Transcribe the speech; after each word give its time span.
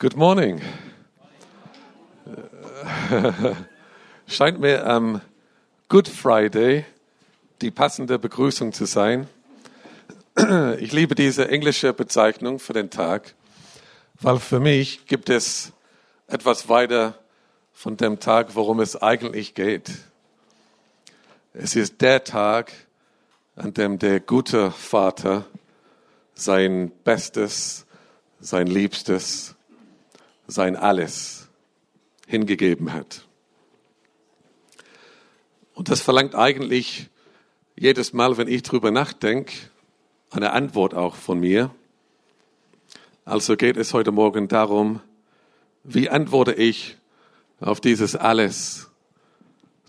Good 0.00 0.14
morning. 0.14 0.62
Scheint 4.28 4.60
mir 4.60 4.86
am 4.86 5.20
Good 5.88 6.06
Friday 6.06 6.84
die 7.60 7.72
passende 7.72 8.20
Begrüßung 8.20 8.72
zu 8.72 8.84
sein. 8.84 9.26
Ich 10.78 10.92
liebe 10.92 11.16
diese 11.16 11.48
englische 11.48 11.92
Bezeichnung 11.92 12.60
für 12.60 12.74
den 12.74 12.90
Tag, 12.90 13.34
weil 14.20 14.38
für 14.38 14.60
mich 14.60 15.06
gibt 15.06 15.30
es 15.30 15.72
etwas 16.28 16.68
weiter 16.68 17.18
von 17.72 17.96
dem 17.96 18.20
Tag, 18.20 18.54
worum 18.54 18.78
es 18.78 18.94
eigentlich 18.94 19.54
geht. 19.54 19.90
Es 21.54 21.74
ist 21.74 22.00
der 22.02 22.22
Tag, 22.22 22.72
an 23.56 23.74
dem 23.74 23.98
der 23.98 24.20
gute 24.20 24.70
Vater 24.70 25.44
sein 26.34 26.92
Bestes, 27.02 27.84
sein 28.38 28.68
Liebstes, 28.68 29.56
sein 30.48 30.74
Alles 30.74 31.48
hingegeben 32.26 32.92
hat. 32.92 33.26
Und 35.74 35.90
das 35.90 36.00
verlangt 36.00 36.34
eigentlich 36.34 37.08
jedes 37.76 38.12
Mal, 38.12 38.36
wenn 38.36 38.48
ich 38.48 38.64
drüber 38.64 38.90
nachdenke, 38.90 39.52
eine 40.30 40.52
Antwort 40.52 40.94
auch 40.94 41.14
von 41.14 41.38
mir. 41.38 41.70
Also 43.24 43.56
geht 43.56 43.76
es 43.76 43.94
heute 43.94 44.10
Morgen 44.10 44.48
darum, 44.48 45.00
wie 45.84 46.08
antworte 46.08 46.54
ich 46.54 46.96
auf 47.60 47.80
dieses 47.80 48.16
Alles 48.16 48.90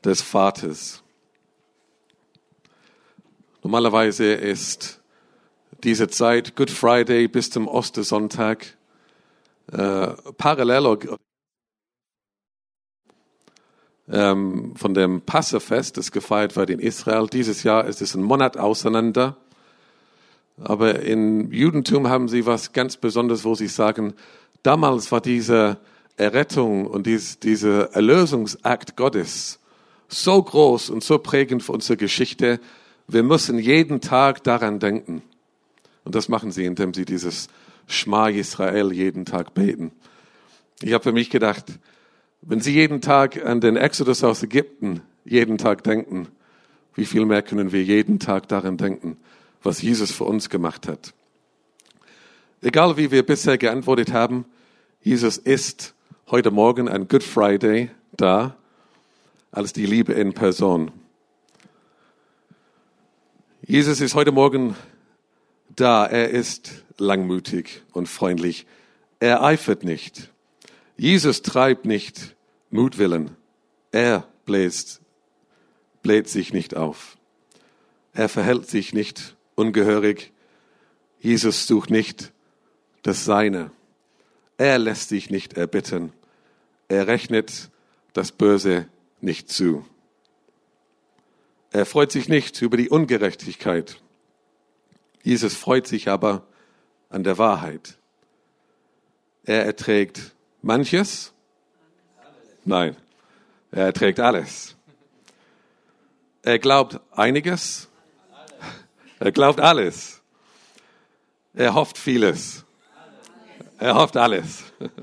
des 0.03 0.21
Vaters? 0.21 1.01
Normalerweise 3.63 4.33
ist 4.33 5.01
diese 5.83 6.07
Zeit, 6.07 6.55
Good 6.55 6.69
Friday 6.69 7.27
bis 7.27 7.49
zum 7.49 7.67
Ostersonntag, 7.67 8.77
äh, 9.71 10.07
parallel 10.37 10.97
ähm, 14.11 14.75
von 14.75 14.93
dem 14.93 15.21
Passafest, 15.21 15.97
das 15.97 16.11
gefeiert 16.11 16.55
wird 16.55 16.69
in 16.69 16.79
Israel. 16.79 17.27
Dieses 17.27 17.63
Jahr 17.63 17.85
ist 17.85 18.01
es 18.01 18.15
ein 18.15 18.23
Monat 18.23 18.57
auseinander. 18.57 19.37
Aber 20.61 20.99
im 20.99 21.51
Judentum 21.51 22.09
haben 22.09 22.27
sie 22.27 22.45
was 22.45 22.73
ganz 22.73 22.97
Besonderes, 22.97 23.45
wo 23.45 23.55
sie 23.55 23.67
sagen, 23.67 24.13
damals 24.63 25.11
war 25.11 25.21
diese 25.21 25.77
Errettung 26.17 26.85
und 26.85 27.07
dies, 27.07 27.39
dieser 27.39 27.93
Erlösungsakt 27.93 28.97
Gottes 28.97 29.59
so 30.09 30.41
groß 30.41 30.89
und 30.89 31.03
so 31.03 31.19
prägend 31.19 31.63
für 31.63 31.71
unsere 31.71 31.95
Geschichte. 31.95 32.59
Wir 33.07 33.23
müssen 33.23 33.57
jeden 33.57 34.01
Tag 34.01 34.43
daran 34.43 34.79
denken. 34.79 35.21
Und 36.03 36.15
das 36.15 36.27
machen 36.27 36.51
sie, 36.51 36.65
indem 36.65 36.93
sie 36.93 37.05
dieses 37.05 37.47
Schma 37.89 38.29
Israel 38.29 38.93
jeden 38.93 39.25
Tag 39.25 39.53
beten. 39.53 39.91
Ich 40.81 40.93
habe 40.93 41.03
für 41.03 41.11
mich 41.11 41.29
gedacht, 41.29 41.65
wenn 42.41 42.61
Sie 42.61 42.73
jeden 42.73 43.01
Tag 43.01 43.43
an 43.43 43.59
den 43.59 43.75
Exodus 43.75 44.23
aus 44.23 44.43
Ägypten 44.43 45.01
jeden 45.25 45.57
Tag 45.57 45.83
denken, 45.83 46.27
wie 46.93 47.05
viel 47.05 47.25
mehr 47.25 47.41
können 47.41 47.71
wir 47.71 47.83
jeden 47.83 48.19
Tag 48.19 48.47
daran 48.47 48.77
denken, 48.77 49.17
was 49.63 49.81
Jesus 49.81 50.11
für 50.11 50.23
uns 50.23 50.49
gemacht 50.49 50.87
hat. 50.87 51.13
Egal 52.61 52.95
wie 52.95 53.11
wir 53.11 53.25
bisher 53.25 53.57
geantwortet 53.57 54.13
haben, 54.13 54.45
Jesus 55.01 55.37
ist 55.37 55.95
heute 56.29 56.51
Morgen 56.51 56.87
an 56.87 57.07
Good 57.07 57.23
Friday 57.23 57.89
da 58.15 58.55
als 59.51 59.73
die 59.73 59.85
Liebe 59.85 60.13
in 60.13 60.33
Person. 60.33 60.91
Jesus 63.65 63.99
ist 63.99 64.13
heute 64.13 64.31
Morgen 64.31 64.75
da. 65.69 66.05
Er 66.05 66.29
ist 66.29 66.83
langmütig 66.97 67.83
und 67.91 68.07
freundlich. 68.07 68.65
Er 69.19 69.43
eifert 69.43 69.83
nicht. 69.83 70.31
Jesus 70.97 71.41
treibt 71.41 71.85
nicht 71.85 72.35
Mutwillen. 72.69 73.31
Er 73.91 74.27
bläst, 74.45 75.01
bläht 76.01 76.29
sich 76.29 76.53
nicht 76.53 76.75
auf. 76.75 77.17
Er 78.13 78.29
verhält 78.29 78.67
sich 78.67 78.93
nicht 78.93 79.35
ungehörig. 79.55 80.31
Jesus 81.19 81.67
sucht 81.67 81.89
nicht 81.89 82.31
das 83.01 83.25
Seine. 83.25 83.71
Er 84.57 84.77
lässt 84.77 85.09
sich 85.09 85.29
nicht 85.29 85.53
erbitten. 85.53 86.11
Er 86.87 87.07
rechnet 87.07 87.69
das 88.13 88.31
Böse 88.31 88.87
nicht 89.21 89.49
zu. 89.49 89.85
Er 91.71 91.85
freut 91.85 92.11
sich 92.11 92.27
nicht 92.27 92.61
über 92.61 92.77
die 92.77 92.89
Ungerechtigkeit. 92.89 94.01
Jesus 95.23 95.55
freut 95.55 95.87
sich 95.87 96.09
aber 96.09 96.43
an 97.09 97.23
der 97.23 97.37
Wahrheit. 97.37 97.97
Er 99.43 99.65
erträgt 99.65 100.35
manches? 100.61 101.33
Nein, 102.65 102.95
er 103.71 103.85
erträgt 103.85 104.19
alles. 104.19 104.75
Er 106.41 106.59
glaubt 106.59 106.99
einiges? 107.11 107.89
Er 109.19 109.31
glaubt 109.31 109.59
alles. 109.59 110.21
Er 111.53 111.73
hofft 111.73 111.97
vieles. 111.97 112.63
Er 113.77 113.95
hofft 113.95 114.17
alles. 114.17 114.63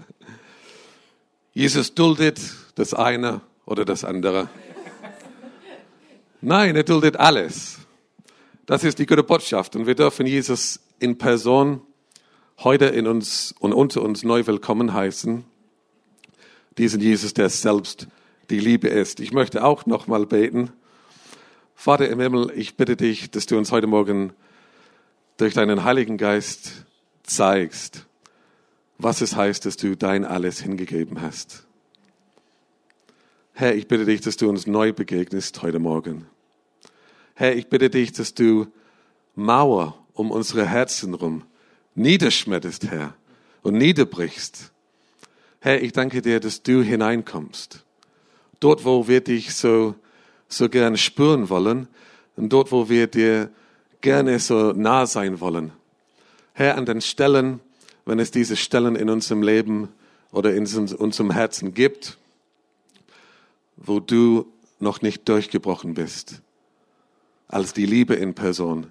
Jesus 1.52 1.94
duldet 1.94 2.40
das 2.74 2.94
eine 2.94 3.40
oder 3.64 3.84
das 3.84 4.04
andere. 4.04 4.48
Nein, 6.40 6.76
er 6.76 6.84
duldet 6.84 7.16
alles. 7.16 7.78
Das 8.66 8.82
ist 8.82 8.98
die 8.98 9.06
gute 9.06 9.22
Botschaft. 9.22 9.76
Und 9.76 9.86
wir 9.86 9.94
dürfen 9.94 10.26
Jesus 10.26 10.80
in 10.98 11.18
Person 11.18 11.80
heute 12.58 12.86
in 12.86 13.06
uns 13.06 13.54
und 13.60 13.72
unter 13.72 14.02
uns 14.02 14.24
neu 14.24 14.44
willkommen 14.44 14.92
heißen. 14.92 15.44
Diesen 16.76 17.00
Jesus, 17.00 17.32
der 17.32 17.48
selbst 17.48 18.08
die 18.50 18.58
Liebe 18.58 18.88
ist. 18.88 19.20
Ich 19.20 19.32
möchte 19.32 19.64
auch 19.64 19.86
nochmal 19.86 20.26
beten. 20.26 20.72
Vater 21.76 22.08
im 22.08 22.18
Himmel, 22.18 22.52
ich 22.56 22.76
bitte 22.76 22.96
dich, 22.96 23.30
dass 23.30 23.46
du 23.46 23.56
uns 23.56 23.70
heute 23.70 23.86
Morgen 23.86 24.32
durch 25.36 25.54
deinen 25.54 25.84
Heiligen 25.84 26.16
Geist 26.16 26.86
zeigst, 27.22 28.06
was 28.98 29.20
es 29.20 29.36
heißt, 29.36 29.64
dass 29.64 29.76
du 29.76 29.96
dein 29.96 30.24
alles 30.24 30.60
hingegeben 30.60 31.20
hast. 31.20 31.66
Herr, 33.52 33.74
ich 33.74 33.86
bitte 33.86 34.06
dich, 34.06 34.22
dass 34.22 34.36
du 34.36 34.48
uns 34.48 34.66
neu 34.66 34.92
begegnest 34.92 35.62
heute 35.62 35.78
Morgen. 35.78 36.26
Herr, 37.38 37.54
ich 37.54 37.66
bitte 37.66 37.90
dich, 37.90 38.12
dass 38.12 38.32
du 38.32 38.66
Mauer 39.34 39.98
um 40.14 40.30
unsere 40.30 40.66
Herzen 40.66 41.12
rum 41.12 41.42
niederschmetterst, 41.94 42.86
Herr, 42.86 43.14
und 43.60 43.76
niederbrichst. 43.76 44.72
Herr, 45.60 45.82
ich 45.82 45.92
danke 45.92 46.22
dir, 46.22 46.40
dass 46.40 46.62
du 46.62 46.82
hineinkommst. 46.82 47.84
Dort, 48.58 48.86
wo 48.86 49.06
wir 49.06 49.20
dich 49.20 49.54
so, 49.54 49.94
so 50.48 50.70
gerne 50.70 50.96
spüren 50.96 51.50
wollen 51.50 51.88
und 52.36 52.50
dort, 52.54 52.72
wo 52.72 52.88
wir 52.88 53.06
dir 53.06 53.50
gerne 54.00 54.38
so 54.38 54.72
nah 54.72 55.04
sein 55.04 55.38
wollen. 55.38 55.72
Herr, 56.54 56.78
an 56.78 56.86
den 56.86 57.02
Stellen, 57.02 57.60
wenn 58.06 58.18
es 58.18 58.30
diese 58.30 58.56
Stellen 58.56 58.96
in 58.96 59.10
unserem 59.10 59.42
Leben 59.42 59.90
oder 60.32 60.54
in 60.54 60.64
unserem 60.64 61.30
Herzen 61.32 61.74
gibt, 61.74 62.16
wo 63.76 64.00
du 64.00 64.50
noch 64.80 65.02
nicht 65.02 65.28
durchgebrochen 65.28 65.92
bist, 65.92 66.40
als 67.48 67.72
die 67.72 67.86
Liebe 67.86 68.14
in 68.14 68.34
Person. 68.34 68.88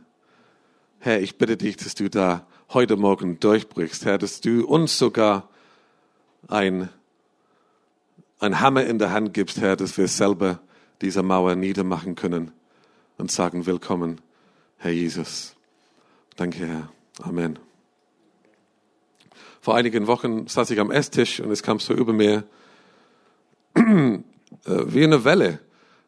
Herr, 0.99 1.21
ich 1.21 1.38
bitte 1.38 1.57
dich, 1.57 1.77
dass 1.77 1.95
du 1.95 2.09
da 2.09 2.47
heute 2.69 2.97
Morgen 2.97 3.39
durchbrichst, 3.39 4.05
Herr, 4.05 4.17
dass 4.17 4.41
du 4.41 4.66
uns 4.66 4.97
sogar 4.97 5.49
ein, 6.47 6.89
ein 8.39 8.59
Hammer 8.59 8.85
in 8.85 8.99
der 8.99 9.11
Hand 9.11 9.33
gibst, 9.33 9.59
Herr, 9.61 9.75
dass 9.75 9.97
wir 9.97 10.07
selber 10.07 10.59
diese 11.01 11.23
Mauer 11.23 11.55
niedermachen 11.55 12.15
können 12.15 12.51
und 13.17 13.31
sagen, 13.31 13.65
willkommen, 13.65 14.21
Herr 14.77 14.91
Jesus. 14.91 15.55
Danke, 16.35 16.65
Herr. 16.65 16.89
Amen. 17.21 17.59
Vor 19.61 19.75
einigen 19.75 20.07
Wochen 20.07 20.47
saß 20.47 20.69
ich 20.71 20.79
am 20.79 20.91
Esstisch 20.91 21.39
und 21.39 21.51
es 21.51 21.63
kam 21.63 21.80
so 21.80 21.94
über 21.94 22.13
mir 22.13 22.44
äh, 23.75 24.19
wie 24.65 25.03
eine 25.03 25.24
Welle, 25.24 25.59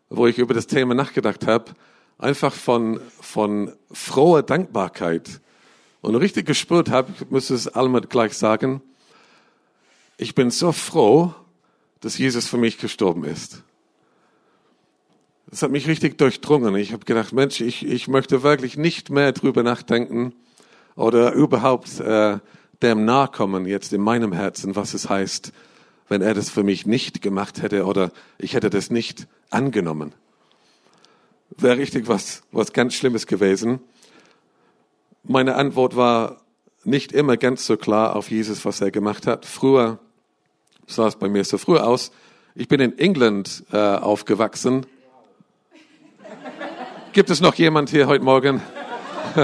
wo 0.09 0.27
ich 0.27 0.37
über 0.37 0.53
das 0.53 0.67
Thema 0.67 0.93
nachgedacht 0.93 1.47
habe, 1.47 1.71
einfach 2.17 2.53
von, 2.53 2.99
von 3.19 3.73
froher 3.91 4.43
Dankbarkeit 4.43 5.41
und 6.01 6.15
richtig 6.15 6.45
gespürt 6.45 6.89
habe, 6.89 7.11
ich 7.19 7.29
muss 7.29 7.49
es 7.49 7.67
Almut 7.67 8.09
gleich 8.09 8.33
sagen, 8.33 8.81
ich 10.17 10.33
bin 10.33 10.49
so 10.49 10.71
froh, 10.71 11.33
dass 11.99 12.17
Jesus 12.17 12.47
für 12.47 12.57
mich 12.57 12.77
gestorben 12.77 13.23
ist. 13.23 13.63
Das 15.49 15.61
hat 15.61 15.71
mich 15.71 15.87
richtig 15.87 16.17
durchdrungen. 16.17 16.75
Ich 16.75 16.91
habe 16.91 17.05
gedacht, 17.05 17.33
Mensch, 17.33 17.61
ich, 17.61 17.85
ich 17.85 18.07
möchte 18.07 18.43
wirklich 18.43 18.77
nicht 18.77 19.09
mehr 19.09 19.31
drüber 19.31 19.63
nachdenken 19.63 20.33
oder 20.95 21.31
überhaupt 21.33 21.99
äh, 21.99 22.39
dem 22.81 23.05
nachkommen 23.05 23.65
jetzt 23.65 23.93
in 23.93 24.01
meinem 24.01 24.33
Herzen, 24.33 24.75
was 24.75 24.93
es 24.93 25.09
heißt, 25.09 25.53
wenn 26.09 26.21
er 26.21 26.33
das 26.33 26.49
für 26.49 26.63
mich 26.63 26.85
nicht 26.85 27.21
gemacht 27.21 27.61
hätte 27.61 27.85
oder 27.85 28.11
ich 28.37 28.55
hätte 28.55 28.69
das 28.69 28.89
nicht 28.89 29.27
angenommen. 29.49 30.13
Wäre 31.55 31.77
richtig 31.77 32.07
was, 32.07 32.43
was 32.51 32.73
ganz 32.73 32.93
Schlimmes 32.93 33.25
gewesen. 33.27 33.79
Meine 35.23 35.55
Antwort 35.55 35.95
war, 35.95 36.41
nicht 36.83 37.11
immer 37.11 37.37
ganz 37.37 37.65
so 37.65 37.77
klar 37.77 38.15
auf 38.15 38.31
Jesus, 38.31 38.63
was 38.65 38.79
er 38.81 38.91
gemacht 38.91 39.27
hat. 39.27 39.45
Früher 39.45 39.99
sah 40.85 41.07
es 41.07 41.17
bei 41.17 41.27
mir 41.27 41.43
so 41.43 41.57
früh 41.57 41.77
aus. 41.77 42.11
Ich 42.55 42.67
bin 42.69 42.79
in 42.79 42.97
England 42.97 43.65
äh, 43.71 43.77
aufgewachsen. 43.77 44.85
Gibt 47.11 47.29
es 47.29 47.41
noch 47.41 47.55
jemand 47.55 47.89
hier 47.89 48.07
heute 48.07 48.23
Morgen? 48.23 48.61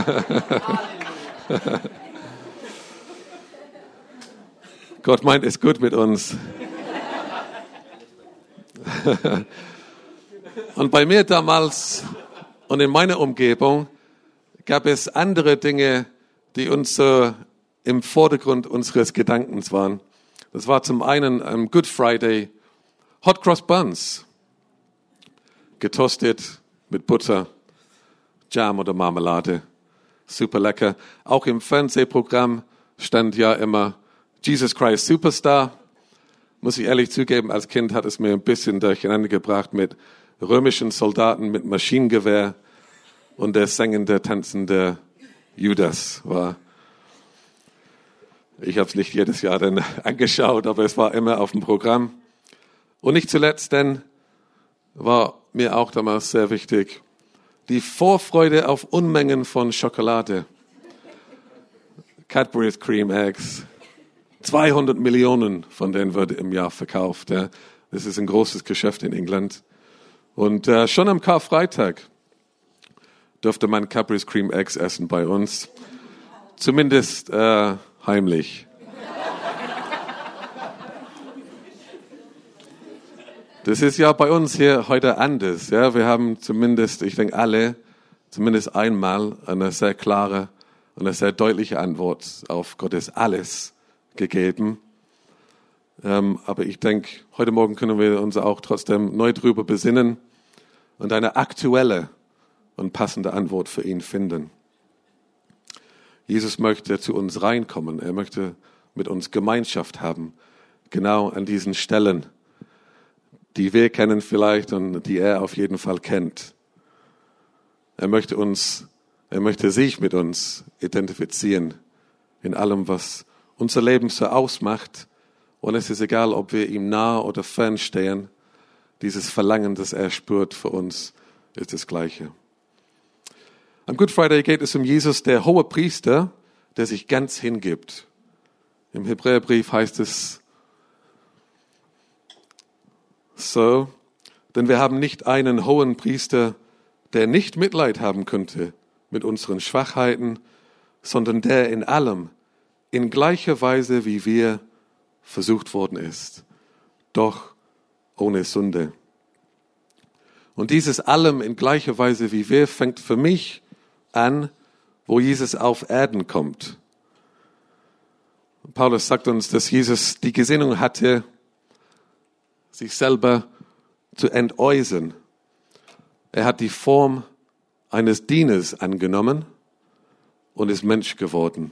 Gott 5.03 5.23
meint 5.23 5.43
es 5.43 5.59
gut 5.59 5.81
mit 5.81 5.93
uns. 5.93 6.37
und 10.75 10.91
bei 10.91 11.05
mir 11.05 11.23
damals 11.23 12.03
und 12.67 12.79
in 12.79 12.89
meiner 12.89 13.19
Umgebung 13.19 13.87
gab 14.65 14.85
es 14.85 15.07
andere 15.07 15.57
Dinge, 15.57 16.05
die 16.55 16.69
uns 16.69 16.95
so 16.95 17.33
im 17.83 18.01
Vordergrund 18.01 18.65
unseres 18.65 19.13
Gedankens 19.13 19.71
waren. 19.71 19.99
Das 20.51 20.67
war 20.67 20.83
zum 20.83 21.01
einen 21.01 21.41
am 21.41 21.69
Good 21.69 21.87
Friday 21.87 22.49
Hot 23.25 23.41
Cross 23.41 23.67
Buns, 23.67 24.25
getoastet 25.79 26.61
mit 26.89 27.07
Butter, 27.07 27.47
Jam 28.51 28.79
oder 28.79 28.93
Marmelade, 28.93 29.61
super 30.25 30.59
lecker. 30.59 30.95
Auch 31.23 31.45
im 31.45 31.61
Fernsehprogramm 31.61 32.63
stand 32.97 33.35
ja 33.35 33.53
immer 33.53 33.97
Jesus 34.43 34.75
Christ 34.75 35.05
Superstar. 35.05 35.77
Muss 36.61 36.77
ich 36.77 36.85
ehrlich 36.85 37.11
zugeben, 37.11 37.51
als 37.51 37.67
Kind 37.67 37.93
hat 37.93 38.05
es 38.05 38.19
mir 38.19 38.31
ein 38.31 38.41
bisschen 38.41 38.79
durcheinander 38.79 39.27
gebracht 39.27 39.73
mit 39.73 39.95
römischen 40.47 40.91
Soldaten 40.91 41.49
mit 41.49 41.65
Maschinengewehr 41.65 42.55
und 43.37 43.55
der 43.55 43.67
singende, 43.67 44.21
tanzende 44.21 44.97
Judas 45.55 46.21
war. 46.23 46.55
Ich 48.61 48.77
habe 48.77 48.87
es 48.87 48.95
nicht 48.95 49.13
jedes 49.13 49.41
Jahr 49.41 49.59
dann 49.59 49.83
angeschaut, 50.03 50.67
aber 50.67 50.83
es 50.83 50.97
war 50.97 51.13
immer 51.13 51.39
auf 51.39 51.51
dem 51.51 51.61
Programm. 51.61 52.11
Und 53.01 53.15
nicht 53.15 53.29
zuletzt 53.29 53.71
denn 53.71 54.01
war 54.93 55.39
mir 55.51 55.75
auch 55.75 55.91
damals 55.91 56.31
sehr 56.31 56.49
wichtig, 56.49 57.01
die 57.69 57.81
Vorfreude 57.81 58.67
auf 58.67 58.83
Unmengen 58.83 59.45
von 59.45 59.71
Schokolade. 59.71 60.45
Cadbury's 62.27 62.79
Cream 62.79 63.11
Eggs. 63.11 63.63
200 64.41 64.97
Millionen 64.97 65.63
von 65.69 65.91
denen 65.91 66.13
wird 66.13 66.31
im 66.31 66.51
Jahr 66.51 66.71
verkauft. 66.71 67.29
Das 67.29 68.05
ist 68.05 68.17
ein 68.17 68.25
großes 68.25 68.65
Geschäft 68.65 69.03
in 69.03 69.13
England. 69.13 69.63
Und 70.35 70.67
äh, 70.67 70.87
schon 70.87 71.09
am 71.09 71.21
Karfreitag 71.21 72.01
durfte 73.41 73.67
man 73.67 73.89
Cadbury's 73.89 74.25
Cream 74.25 74.51
Eggs 74.51 74.75
essen 74.75 75.07
bei 75.07 75.27
uns. 75.27 75.69
Zumindest 76.55 77.29
äh, 77.29 77.75
heimlich. 78.05 78.67
Das 83.63 83.81
ist 83.81 83.97
ja 83.97 84.11
bei 84.11 84.29
uns 84.29 84.55
hier 84.55 84.89
heute 84.89 85.17
anders. 85.19 85.69
Ja, 85.69 85.93
wir 85.93 86.05
haben 86.05 86.39
zumindest, 86.41 87.01
ich 87.01 87.15
denke 87.15 87.33
alle, 87.33 87.75
zumindest 88.29 88.75
einmal 88.75 89.37
eine 89.45 89.71
sehr 89.71 89.93
klare 89.93 90.49
und 90.95 91.03
eine 91.03 91.13
sehr 91.13 91.31
deutliche 91.31 91.79
Antwort 91.79 92.43
auf 92.49 92.77
Gottes 92.77 93.09
Alles 93.09 93.73
gegeben. 94.15 94.79
Ähm, 96.03 96.39
aber 96.45 96.65
ich 96.65 96.79
denke, 96.79 97.09
heute 97.37 97.51
Morgen 97.51 97.75
können 97.75 97.97
wir 97.97 98.21
uns 98.21 98.35
auch 98.35 98.59
trotzdem 98.59 99.15
neu 99.15 99.31
drüber 99.31 99.63
besinnen 99.63 100.17
und 100.97 101.13
eine 101.13 101.35
aktuelle 101.37 102.09
und 102.75 102.91
passende 102.91 103.33
Antwort 103.33 103.69
für 103.69 103.83
ihn 103.83 104.01
finden. 104.01 104.51
Jesus 106.27 106.59
möchte 106.59 106.99
zu 106.99 107.15
uns 107.15 107.41
reinkommen. 107.41 107.99
Er 107.99 108.13
möchte 108.13 108.55
mit 108.95 109.07
uns 109.07 109.31
Gemeinschaft 109.31 110.01
haben. 110.01 110.33
Genau 110.89 111.29
an 111.29 111.45
diesen 111.45 111.73
Stellen, 111.73 112.25
die 113.57 113.73
wir 113.73 113.89
kennen 113.89 114.21
vielleicht 114.21 114.73
und 114.73 115.03
die 115.03 115.17
er 115.17 115.41
auf 115.41 115.57
jeden 115.57 115.77
Fall 115.77 115.99
kennt. 115.99 116.53
Er 117.97 118.07
möchte 118.07 118.37
uns, 118.37 118.87
er 119.29 119.39
möchte 119.39 119.71
sich 119.71 119.99
mit 119.99 120.13
uns 120.13 120.63
identifizieren 120.79 121.75
in 122.41 122.53
allem, 122.53 122.87
was 122.87 123.25
unser 123.57 123.81
Leben 123.81 124.09
so 124.09 124.27
ausmacht. 124.27 125.07
Und 125.63 125.75
es 125.75 125.89
ist 125.89 126.01
egal, 126.01 126.33
ob 126.33 126.51
wir 126.51 126.67
ihm 126.67 126.89
nah 126.89 127.19
oder 127.19 127.41
fern 127.41 127.77
stehen. 127.77 128.27
Dieses 129.01 129.29
Verlangen, 129.29 129.75
das 129.75 129.93
er 129.93 130.09
spürt 130.09 130.53
für 130.53 130.67
uns, 130.67 131.13
ist 131.55 131.71
das 131.71 131.87
Gleiche. 131.87 132.31
Am 133.85 133.95
Good 133.95 134.11
Friday 134.11 134.43
geht 134.43 134.61
es 134.61 134.75
um 134.75 134.83
Jesus, 134.83 135.23
der 135.23 135.45
hohe 135.45 135.63
Priester, 135.63 136.33
der 136.75 136.85
sich 136.85 137.07
ganz 137.07 137.37
hingibt. 137.37 138.07
Im 138.91 139.05
Hebräerbrief 139.05 139.71
heißt 139.71 140.01
es 140.01 140.41
so, 143.35 143.87
denn 144.55 144.67
wir 144.67 144.79
haben 144.79 144.99
nicht 144.99 145.27
einen 145.27 145.65
hohen 145.65 145.95
Priester, 145.95 146.55
der 147.13 147.25
nicht 147.25 147.55
Mitleid 147.55 148.01
haben 148.01 148.25
könnte 148.25 148.73
mit 149.11 149.23
unseren 149.23 149.61
Schwachheiten, 149.61 150.39
sondern 151.01 151.39
der 151.39 151.69
in 151.69 151.85
allem, 151.85 152.31
in 152.91 153.09
gleicher 153.09 153.61
Weise 153.61 154.03
wie 154.03 154.25
wir, 154.25 154.59
versucht 155.23 155.73
worden 155.73 155.97
ist, 155.97 156.43
doch 157.13 157.53
ohne 158.15 158.43
Sünde. 158.43 158.93
Und 160.55 160.71
dieses 160.71 160.99
allem 160.99 161.41
in 161.41 161.55
gleicher 161.55 161.97
Weise 161.97 162.31
wie 162.31 162.49
wir 162.49 162.67
fängt 162.67 162.99
für 162.99 163.17
mich 163.17 163.63
an, 164.11 164.49
wo 165.07 165.19
Jesus 165.19 165.55
auf 165.55 165.89
Erden 165.89 166.27
kommt. 166.27 166.77
Paulus 168.73 169.07
sagt 169.07 169.27
uns, 169.27 169.49
dass 169.49 169.69
Jesus 169.69 170.19
die 170.19 170.31
Gesinnung 170.31 170.79
hatte, 170.79 171.23
sich 172.71 172.95
selber 172.95 173.47
zu 174.15 174.29
entäußern. 174.29 175.13
Er 176.31 176.45
hat 176.45 176.59
die 176.59 176.69
Form 176.69 177.23
eines 177.89 178.25
Dieners 178.25 178.79
angenommen 178.79 179.45
und 180.55 180.69
ist 180.69 180.83
Mensch 180.83 181.15
geworden. 181.15 181.71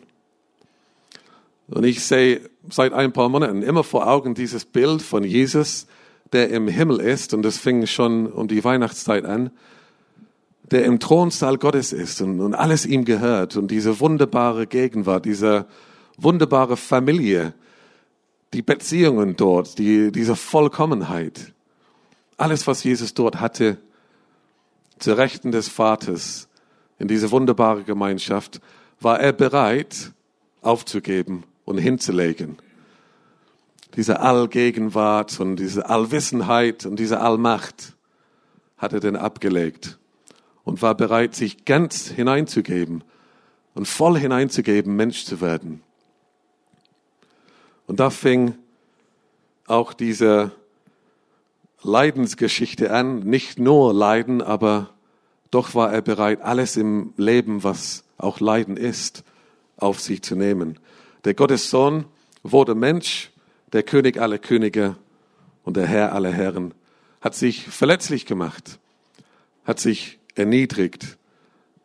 Und 1.67 1.83
ich 1.83 2.03
sehe 2.03 2.50
seit 2.69 2.93
ein 2.93 3.11
paar 3.11 3.29
Monaten 3.29 3.63
immer 3.63 3.83
vor 3.83 4.07
Augen 4.07 4.33
dieses 4.33 4.65
Bild 4.65 5.01
von 5.01 5.23
Jesus, 5.23 5.87
der 6.31 6.49
im 6.49 6.67
Himmel 6.67 6.99
ist, 6.99 7.33
und 7.33 7.41
das 7.41 7.57
fing 7.57 7.85
schon 7.87 8.31
um 8.31 8.47
die 8.47 8.63
Weihnachtszeit 8.63 9.25
an, 9.25 9.51
der 10.69 10.85
im 10.85 10.99
Thronsaal 10.99 11.57
Gottes 11.57 11.91
ist 11.91 12.21
und, 12.21 12.39
und 12.39 12.53
alles 12.53 12.85
ihm 12.85 13.03
gehört 13.03 13.57
und 13.57 13.69
diese 13.69 13.99
wunderbare 13.99 14.67
Gegenwart, 14.67 15.25
diese 15.25 15.65
wunderbare 16.17 16.77
Familie, 16.77 17.53
die 18.53 18.61
Beziehungen 18.61 19.35
dort, 19.35 19.77
die, 19.77 20.11
diese 20.11 20.35
Vollkommenheit, 20.35 21.53
alles, 22.37 22.67
was 22.67 22.83
Jesus 22.83 23.13
dort 23.13 23.39
hatte, 23.39 23.77
zur 24.99 25.17
Rechten 25.17 25.51
des 25.51 25.67
Vaters, 25.67 26.47
in 26.99 27.07
diese 27.07 27.31
wunderbare 27.31 27.83
Gemeinschaft, 27.83 28.61
war 28.99 29.19
er 29.19 29.33
bereit 29.33 30.11
aufzugeben 30.61 31.43
und 31.71 31.77
hinzulegen. 31.77 32.57
Diese 33.95 34.19
Allgegenwart 34.19 35.39
und 35.39 35.55
diese 35.55 35.89
Allwissenheit 35.89 36.85
und 36.85 36.97
diese 36.97 37.19
Allmacht 37.19 37.93
hat 38.77 38.93
er 38.93 38.99
denn 38.99 39.15
abgelegt 39.15 39.97
und 40.63 40.81
war 40.81 40.95
bereit, 40.95 41.35
sich 41.35 41.65
ganz 41.65 42.07
hineinzugeben 42.07 43.03
und 43.73 43.87
voll 43.87 44.17
hineinzugeben, 44.17 44.95
Mensch 44.95 45.25
zu 45.25 45.41
werden. 45.41 45.81
Und 47.87 47.99
da 47.99 48.09
fing 48.09 48.55
auch 49.67 49.93
diese 49.93 50.51
Leidensgeschichte 51.83 52.93
an, 52.93 53.19
nicht 53.19 53.59
nur 53.59 53.93
Leiden, 53.93 54.41
aber 54.41 54.91
doch 55.49 55.75
war 55.75 55.91
er 55.91 56.01
bereit, 56.01 56.41
alles 56.41 56.77
im 56.77 57.13
Leben, 57.17 57.63
was 57.63 58.03
auch 58.17 58.39
Leiden 58.39 58.77
ist, 58.77 59.23
auf 59.77 59.99
sich 59.99 60.21
zu 60.21 60.35
nehmen. 60.35 60.79
Der 61.23 61.33
Gottessohn 61.33 62.05
wurde 62.43 62.73
Mensch, 62.73 63.31
der 63.73 63.83
König 63.83 64.19
aller 64.19 64.39
Könige 64.39 64.95
und 65.63 65.77
der 65.77 65.87
Herr 65.87 66.13
aller 66.13 66.31
Herren, 66.31 66.73
hat 67.21 67.35
sich 67.35 67.67
verletzlich 67.67 68.25
gemacht, 68.25 68.79
hat 69.63 69.79
sich 69.79 70.19
erniedrigt, 70.35 71.17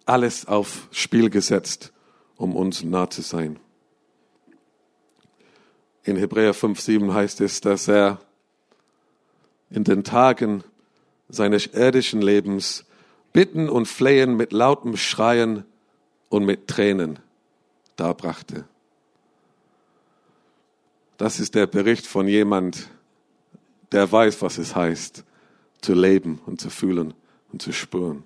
alles 0.07 0.47
aufs 0.47 0.89
Spiel 0.91 1.29
gesetzt, 1.29 1.93
um 2.37 2.57
uns 2.57 2.83
nah 2.83 3.11
zu 3.11 3.23
sein. 3.23 3.59
In 6.05 6.17
Hebräer 6.17 6.55
5,7 6.55 7.13
heißt 7.13 7.41
es, 7.41 7.61
dass 7.61 7.89
er 7.89 8.21
in 9.69 9.85
den 9.85 10.05
Tagen 10.05 10.63
seines 11.29 11.67
irdischen 11.67 12.23
Lebens 12.23 12.85
Bitten 13.33 13.69
und 13.69 13.87
Flehen 13.87 14.37
mit 14.37 14.53
lautem 14.53 14.97
Schreien 14.97 15.65
und 16.29 16.45
mit 16.45 16.69
Tränen 16.69 17.19
darbrachte. 17.97 18.67
Das 21.17 21.41
ist 21.41 21.55
der 21.55 21.67
Bericht 21.67 22.07
von 22.07 22.29
jemand, 22.29 22.89
der 23.93 24.11
weiß, 24.11 24.43
was 24.43 24.59
es 24.59 24.77
heißt, 24.77 25.25
zu 25.81 25.95
leben 25.95 26.41
und 26.47 26.61
zu 26.61 26.71
fühlen 26.71 27.15
und 27.53 27.63
zu 27.63 27.73
spüren. 27.73 28.25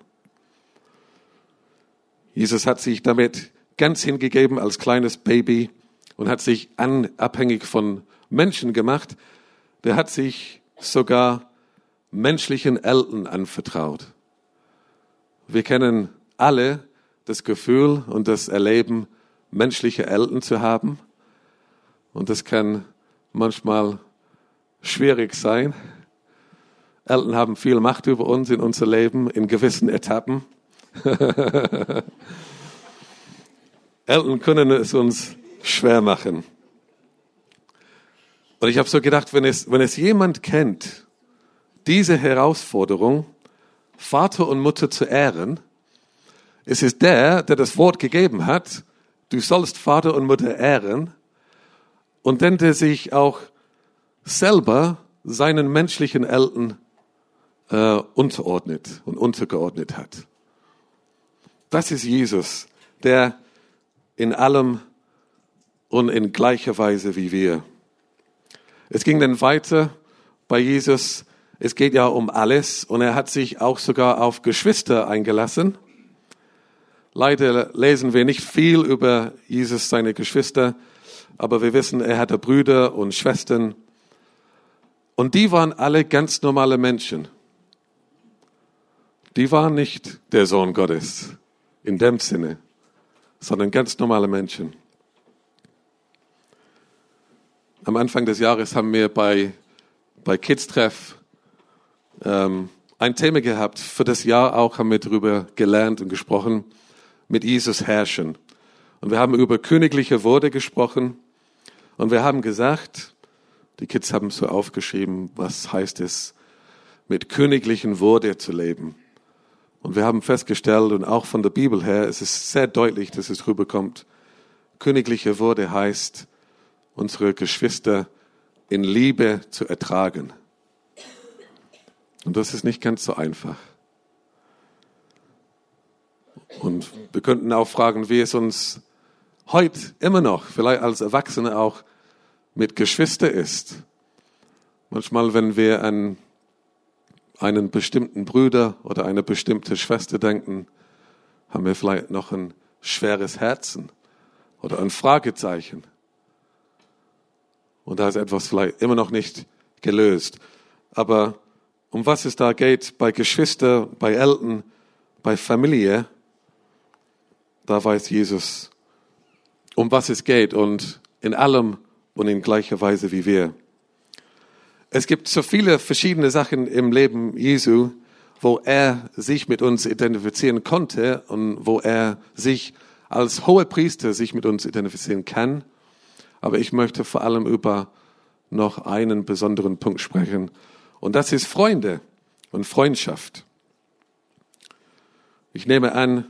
Jesus 2.33 2.65
hat 2.65 2.81
sich 2.81 3.03
damit 3.03 3.51
ganz 3.77 4.03
hingegeben 4.03 4.59
als 4.59 4.79
kleines 4.79 5.17
Baby 5.17 5.69
und 6.17 6.27
hat 6.29 6.41
sich 6.41 6.69
abhängig 6.77 7.65
von 7.65 8.03
Menschen 8.29 8.73
gemacht. 8.73 9.15
Der 9.83 9.95
hat 9.95 10.09
sich 10.09 10.61
sogar 10.79 11.49
menschlichen 12.11 12.83
Eltern 12.83 13.27
anvertraut. 13.27 14.07
Wir 15.47 15.63
kennen 15.63 16.09
alle 16.37 16.87
das 17.25 17.43
Gefühl 17.43 18.03
und 18.07 18.27
das 18.27 18.47
Erleben, 18.47 19.07
menschliche 19.51 20.07
Eltern 20.07 20.41
zu 20.41 20.61
haben. 20.61 20.99
Und 22.13 22.29
das 22.29 22.43
kann 22.43 22.85
manchmal 23.31 23.99
schwierig 24.81 25.33
sein. 25.33 25.73
Eltern 27.05 27.35
haben 27.35 27.55
viel 27.55 27.79
Macht 27.79 28.07
über 28.07 28.25
uns 28.25 28.49
in 28.49 28.59
unser 28.59 28.85
Leben 28.85 29.29
in 29.29 29.47
gewissen 29.47 29.89
Etappen. 29.89 30.43
Eltern 34.05 34.39
können 34.39 34.71
es 34.71 34.93
uns 34.93 35.35
schwer 35.63 36.01
machen. 36.01 36.43
Und 38.59 38.69
ich 38.69 38.77
habe 38.77 38.89
so 38.89 39.01
gedacht, 39.01 39.33
wenn 39.33 39.45
es, 39.45 39.71
wenn 39.71 39.81
es 39.81 39.95
jemand 39.95 40.43
kennt, 40.43 41.07
diese 41.87 42.17
Herausforderung, 42.17 43.25
Vater 43.97 44.47
und 44.47 44.59
Mutter 44.59 44.91
zu 44.91 45.05
ehren, 45.05 45.59
es 46.65 46.83
ist 46.83 47.01
der, 47.01 47.41
der 47.41 47.55
das 47.55 47.77
Wort 47.77 47.97
gegeben 47.97 48.45
hat, 48.45 48.83
du 49.29 49.39
sollst 49.39 49.77
Vater 49.77 50.13
und 50.13 50.25
Mutter 50.25 50.57
ehren, 50.57 51.13
und 52.21 52.41
dann 52.41 52.57
der 52.57 52.73
sich 52.73 53.13
auch 53.13 53.39
selber 54.23 54.97
seinen 55.23 55.71
menschlichen 55.71 56.23
Eltern 56.23 56.77
äh, 57.69 58.01
unterordnet 58.13 59.01
und 59.05 59.17
untergeordnet 59.17 59.97
hat. 59.97 60.27
Das 61.69 61.91
ist 61.91 62.03
Jesus, 62.03 62.67
der 63.03 63.37
in 64.15 64.33
allem 64.33 64.81
und 65.89 66.09
in 66.09 66.31
gleicher 66.31 66.77
Weise 66.77 67.15
wie 67.15 67.31
wir. 67.31 67.63
Es 68.89 69.03
ging 69.03 69.19
dann 69.19 69.39
weiter 69.41 69.91
bei 70.47 70.59
Jesus. 70.59 71.25
Es 71.59 71.75
geht 71.75 71.93
ja 71.93 72.07
um 72.07 72.29
alles 72.29 72.83
und 72.83 73.01
er 73.01 73.15
hat 73.15 73.29
sich 73.29 73.61
auch 73.61 73.79
sogar 73.79 74.21
auf 74.21 74.41
Geschwister 74.41 75.07
eingelassen. 75.07 75.77
Leider 77.13 77.71
lesen 77.73 78.13
wir 78.13 78.25
nicht 78.25 78.41
viel 78.41 78.81
über 78.81 79.33
Jesus, 79.47 79.89
seine 79.89 80.13
Geschwister, 80.13 80.75
aber 81.37 81.61
wir 81.61 81.73
wissen, 81.73 82.01
er 82.01 82.17
hatte 82.17 82.37
Brüder 82.37 82.95
und 82.95 83.13
Schwestern 83.13 83.75
und 85.15 85.35
die 85.35 85.51
waren 85.51 85.73
alle 85.73 86.05
ganz 86.05 86.41
normale 86.41 86.77
Menschen. 86.77 87.27
Die 89.35 89.51
waren 89.51 89.75
nicht 89.75 90.19
der 90.31 90.45
Sohn 90.45 90.73
Gottes 90.73 91.35
in 91.83 91.97
dem 91.97 92.19
Sinne, 92.19 92.57
sondern 93.39 93.71
ganz 93.71 93.97
normale 93.99 94.27
Menschen. 94.27 94.73
Am 97.83 97.95
Anfang 97.95 98.25
des 98.25 98.39
Jahres 98.39 98.75
haben 98.75 98.93
wir 98.93 99.09
bei, 99.09 99.53
bei 100.23 100.37
Kids 100.37 100.67
Treff 100.67 101.17
ähm, 102.23 102.69
ein 102.99 103.15
Thema 103.15 103.41
gehabt. 103.41 103.79
Für 103.79 104.03
das 104.03 104.23
Jahr 104.23 104.55
auch 104.55 104.77
haben 104.77 104.91
wir 104.91 104.99
darüber 104.99 105.47
gelernt 105.55 106.01
und 106.01 106.09
gesprochen, 106.09 106.63
mit 107.27 107.43
Jesus 107.43 107.87
herrschen. 107.87 108.37
Und 109.01 109.09
wir 109.09 109.19
haben 109.19 109.33
über 109.33 109.57
königliche 109.57 110.23
Worte 110.23 110.51
gesprochen. 110.51 111.19
Und 111.97 112.11
wir 112.11 112.23
haben 112.23 112.41
gesagt, 112.41 113.15
die 113.79 113.87
Kids 113.87 114.13
haben 114.13 114.29
so 114.29 114.47
aufgeschrieben, 114.47 115.31
was 115.35 115.73
heißt 115.73 115.99
es, 115.99 116.35
mit 117.07 117.27
königlichen 117.27 117.99
Worte 117.99 118.37
zu 118.37 118.51
leben. 118.51 118.95
Und 119.81 119.95
wir 119.95 120.05
haben 120.05 120.21
festgestellt, 120.21 120.91
und 120.91 121.03
auch 121.03 121.25
von 121.25 121.41
der 121.41 121.49
Bibel 121.49 121.83
her, 121.83 122.07
es 122.07 122.21
ist 122.21 122.51
sehr 122.51 122.67
deutlich, 122.67 123.09
dass 123.09 123.31
es 123.31 123.47
rüberkommt, 123.47 124.05
königliche 124.77 125.39
Würde 125.39 125.71
heißt, 125.71 126.27
unsere 126.95 127.33
Geschwister 127.33 128.07
in 128.69 128.83
Liebe 128.83 129.41
zu 129.49 129.67
ertragen. 129.67 130.31
Und 132.23 132.37
das 132.37 132.53
ist 132.53 132.63
nicht 132.63 132.81
ganz 132.81 133.03
so 133.03 133.15
einfach. 133.15 133.57
Und 136.59 136.91
wir 137.11 137.21
könnten 137.21 137.51
auch 137.51 137.67
fragen, 137.67 138.09
wie 138.09 138.21
es 138.21 138.35
uns 138.35 138.81
heute 139.51 139.79
immer 139.99 140.21
noch, 140.21 140.45
vielleicht 140.45 140.81
als 140.81 141.01
Erwachsene 141.01 141.57
auch, 141.57 141.83
mit 142.55 142.75
Geschwister 142.75 143.31
ist. 143.31 143.75
Manchmal, 144.89 145.33
wenn 145.33 145.55
wir 145.55 145.83
an 145.83 146.17
einen 147.39 147.69
bestimmten 147.71 148.25
Bruder 148.25 148.75
oder 148.83 149.05
eine 149.05 149.23
bestimmte 149.23 149.77
Schwester 149.77 150.19
denken, 150.19 150.67
haben 151.49 151.65
wir 151.65 151.75
vielleicht 151.75 152.11
noch 152.11 152.31
ein 152.31 152.53
schweres 152.81 153.39
Herzen 153.39 153.89
oder 154.61 154.79
ein 154.79 154.89
Fragezeichen. 154.89 155.83
Und 157.85 157.99
da 157.99 158.09
ist 158.09 158.15
etwas 158.15 158.47
vielleicht 158.47 158.81
immer 158.81 158.95
noch 158.95 159.11
nicht 159.11 159.45
gelöst. 159.81 160.37
Aber 160.93 161.35
um 161.89 162.05
was 162.05 162.25
es 162.25 162.35
da 162.35 162.53
geht, 162.53 162.97
bei 162.97 163.11
Geschwister, 163.11 163.87
bei 163.99 164.13
Eltern, 164.13 164.63
bei 165.23 165.37
Familie, 165.37 166.05
da 167.65 167.83
weiß 167.83 168.09
Jesus, 168.09 168.70
um 169.75 169.91
was 169.91 170.09
es 170.09 170.23
geht 170.23 170.53
und 170.53 170.99
in 171.21 171.33
allem 171.33 171.77
und 172.13 172.27
in 172.27 172.41
gleicher 172.41 172.81
Weise 172.81 173.11
wie 173.11 173.25
wir. 173.25 173.53
Es 174.89 175.07
gibt 175.07 175.27
so 175.27 175.41
viele 175.41 175.79
verschiedene 175.79 176.31
Sachen 176.31 176.67
im 176.67 176.91
Leben 176.91 177.37
Jesu, 177.37 177.91
wo 178.41 178.59
er 178.63 179.09
sich 179.15 179.47
mit 179.47 179.61
uns 179.61 179.85
identifizieren 179.85 180.63
konnte 180.63 181.23
und 181.27 181.65
wo 181.65 181.79
er 181.79 182.17
sich 182.33 182.73
als 183.07 183.45
hoher 183.45 183.65
Priester 183.65 184.13
sich 184.13 184.33
mit 184.33 184.45
uns 184.45 184.65
identifizieren 184.65 185.25
kann. 185.25 185.63
Aber 186.41 186.57
ich 186.57 186.73
möchte 186.73 187.03
vor 187.03 187.21
allem 187.21 187.45
über 187.45 187.91
noch 188.49 188.79
einen 188.79 189.25
besonderen 189.25 189.77
Punkt 189.77 190.01
sprechen. 190.01 190.51
Und 190.99 191.15
das 191.15 191.31
ist 191.31 191.45
Freunde 191.45 192.01
und 192.51 192.65
Freundschaft. 192.65 193.45
Ich 195.53 195.67
nehme 195.67 195.93
an, 195.93 196.25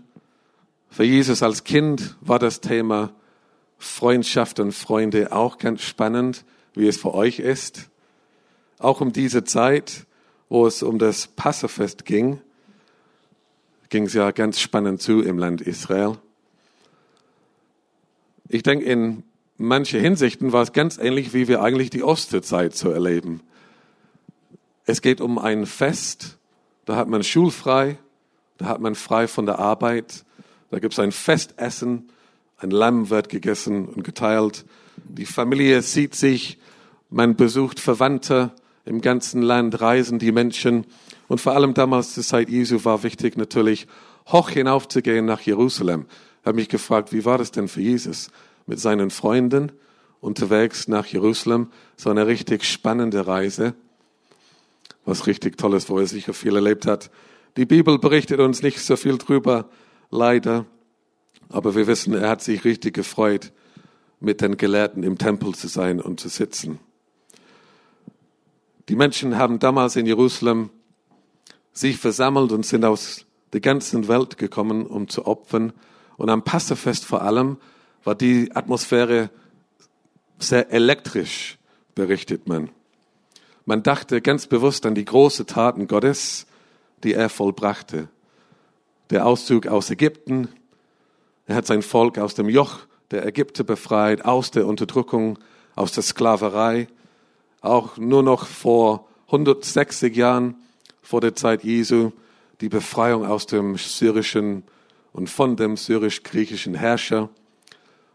für 0.90 1.04
Jesus 1.04 1.42
als 1.42 1.64
Kind 1.64 2.16
war 2.22 2.38
das 2.38 2.62
Thema 2.62 3.12
Freundschaft 3.84 4.60
und 4.60 4.72
Freunde 4.74 5.32
auch 5.32 5.58
ganz 5.58 5.82
spannend, 5.82 6.46
wie 6.74 6.88
es 6.88 6.98
für 6.98 7.14
euch 7.14 7.40
ist 7.40 7.92
auch 8.82 9.02
um 9.02 9.14
diese 9.14 9.44
Zeit, 9.44 10.06
wo 10.50 10.66
es 10.66 10.84
um 10.84 11.00
das 11.00 11.28
Passafest 11.28 12.06
ging, 12.06 12.42
ging 13.90 14.06
es 14.06 14.14
ja 14.14 14.32
ganz 14.32 14.60
spannend 14.60 15.02
zu 15.02 15.22
im 15.22 15.38
Land 15.38 15.62
Israel. 15.62 16.18
Ich 18.48 18.64
denke, 18.64 18.86
in 18.86 19.24
manche 19.58 20.00
Hinsichten 20.00 20.52
war 20.52 20.64
es 20.64 20.74
ganz 20.74 20.98
ähnlich, 20.98 21.34
wie 21.34 21.48
wir 21.48 21.62
eigentlich 21.62 21.90
die 21.90 22.04
Osterzeit 22.04 22.76
zu 22.76 22.90
erleben. 22.90 23.42
Es 24.86 25.02
geht 25.02 25.22
um 25.22 25.38
ein 25.38 25.66
Fest, 25.66 26.38
da 26.86 26.96
hat 26.96 27.08
man 27.08 27.24
schulfrei, 27.24 27.98
da 28.58 28.66
hat 28.66 28.82
man 28.82 28.96
frei 28.96 29.28
von 29.28 29.46
der 29.46 29.60
Arbeit, 29.60 30.26
da 30.70 30.80
gibt 30.80 30.94
es 30.94 31.00
ein 31.00 31.12
Festessen, 31.12 32.10
ein 32.62 32.72
Lamm 32.72 33.10
wird 33.10 33.30
gegessen 33.30 33.88
und 33.88 34.04
geteilt, 34.04 34.66
die 34.98 35.26
Familie 35.26 35.82
sieht 35.82 36.14
sich, 36.16 36.60
man 37.10 37.36
besucht 37.36 37.80
Verwandte, 37.80 38.52
im 38.86 39.02
ganzen 39.02 39.42
Land 39.42 39.82
reisen 39.82 40.20
die 40.20 40.32
Menschen. 40.32 40.86
Und 41.28 41.42
vor 41.42 41.54
allem 41.54 41.74
damals 41.74 42.14
zur 42.14 42.24
Zeit 42.24 42.50
Jesu 42.50 42.84
war 42.86 43.04
wichtig 43.04 43.38
natürlich, 43.38 43.88
hoch 44.28 44.50
hinaufzugehen 44.50 45.26
nach 45.26 45.42
Jerusalem. 45.42 46.06
Ich 46.42 46.46
habe 46.46 46.56
mich 46.56 46.70
gefragt, 46.70 47.12
wie 47.14 47.26
war 47.26 47.38
das 47.38 47.52
denn 47.52 47.68
für 47.68 47.82
Jesus? 47.82 48.30
Mit 48.68 48.80
seinen 48.80 49.10
Freunden 49.10 49.72
unterwegs 50.20 50.88
nach 50.88 51.06
Jerusalem. 51.08 51.68
So 51.96 52.10
eine 52.10 52.28
richtig 52.28 52.64
spannende 52.64 53.28
Reise. 53.28 53.74
Was 55.04 55.28
richtig 55.28 55.58
Tolles, 55.58 55.90
wo 55.90 55.98
er 55.98 56.08
sicher 56.08 56.34
viel 56.34 56.56
erlebt 56.56 56.86
hat. 56.86 57.10
Die 57.58 57.66
Bibel 57.66 57.98
berichtet 57.98 58.40
uns 58.40 58.62
nicht 58.62 58.80
so 58.80 58.96
viel 58.96 59.18
drüber, 59.18 59.70
leider. 60.10 60.66
Aber 61.52 61.76
wir 61.76 61.88
wissen, 61.88 62.14
er 62.14 62.30
hat 62.30 62.42
sich 62.42 62.64
richtig 62.64 62.94
gefreut, 62.94 63.52
mit 64.20 64.42
den 64.42 64.58
Gelehrten 64.58 65.04
im 65.04 65.18
Tempel 65.18 65.54
zu 65.56 65.68
sein 65.68 66.00
und 66.00 66.20
zu 66.20 66.30
sitzen. 66.30 66.80
Die 68.88 68.96
Menschen 68.96 69.38
haben 69.38 69.60
damals 69.60 69.96
in 69.96 70.06
Jerusalem 70.06 70.70
sich 71.74 71.98
versammelt 71.98 72.52
und 72.52 72.66
sind 72.66 72.86
aus 72.86 73.26
der 73.54 73.62
ganzen 73.62 74.08
Welt 74.08 74.38
gekommen, 74.38 74.86
um 74.86 75.10
zu 75.10 75.26
opfern. 75.26 75.74
Und 76.18 76.30
am 76.30 76.44
Passafest 76.44 77.06
vor 77.06 77.22
allem 77.22 77.58
war 78.04 78.16
die 78.16 78.52
Atmosphäre 78.54 79.30
sehr 80.40 80.72
elektrisch, 80.72 81.58
berichtet 81.96 82.48
man. 82.48 82.70
Man 83.66 83.84
dachte 83.84 84.22
ganz 84.22 84.48
bewusst 84.48 84.86
an 84.86 84.96
die 84.96 85.06
großen 85.06 85.48
Taten 85.48 85.88
Gottes, 85.88 86.48
die 87.04 87.14
er 87.14 87.30
vollbrachte. 87.30 88.10
Der 89.10 89.26
Auszug 89.26 89.68
aus 89.68 89.90
Ägypten, 89.90 90.50
er 91.48 91.56
hat 91.56 91.68
sein 91.68 91.82
Volk 91.82 92.18
aus 92.18 92.36
dem 92.36 92.50
Joch 92.50 92.80
der 93.12 93.26
Ägypter 93.26 93.64
befreit, 93.64 94.24
aus 94.26 94.52
der 94.52 94.66
Unterdrückung, 94.68 95.38
aus 95.76 95.92
der 95.92 96.04
Sklaverei 96.04 96.88
auch 97.62 97.98
nur 97.98 98.24
noch 98.24 98.48
vor 98.48 99.08
160 99.28 100.16
Jahren 100.16 100.56
vor 101.02 101.22
der 101.22 101.36
Zeit 101.36 101.64
Jesu 101.64 102.12
die 102.60 102.70
Befreiung 102.70 103.26
aus 103.26 103.46
dem 103.48 103.78
syrischen 103.78 104.64
und 105.14 105.30
von 105.30 105.56
dem 105.56 105.78
syrisch-griechischen 105.78 106.76
Herrscher. 106.76 107.30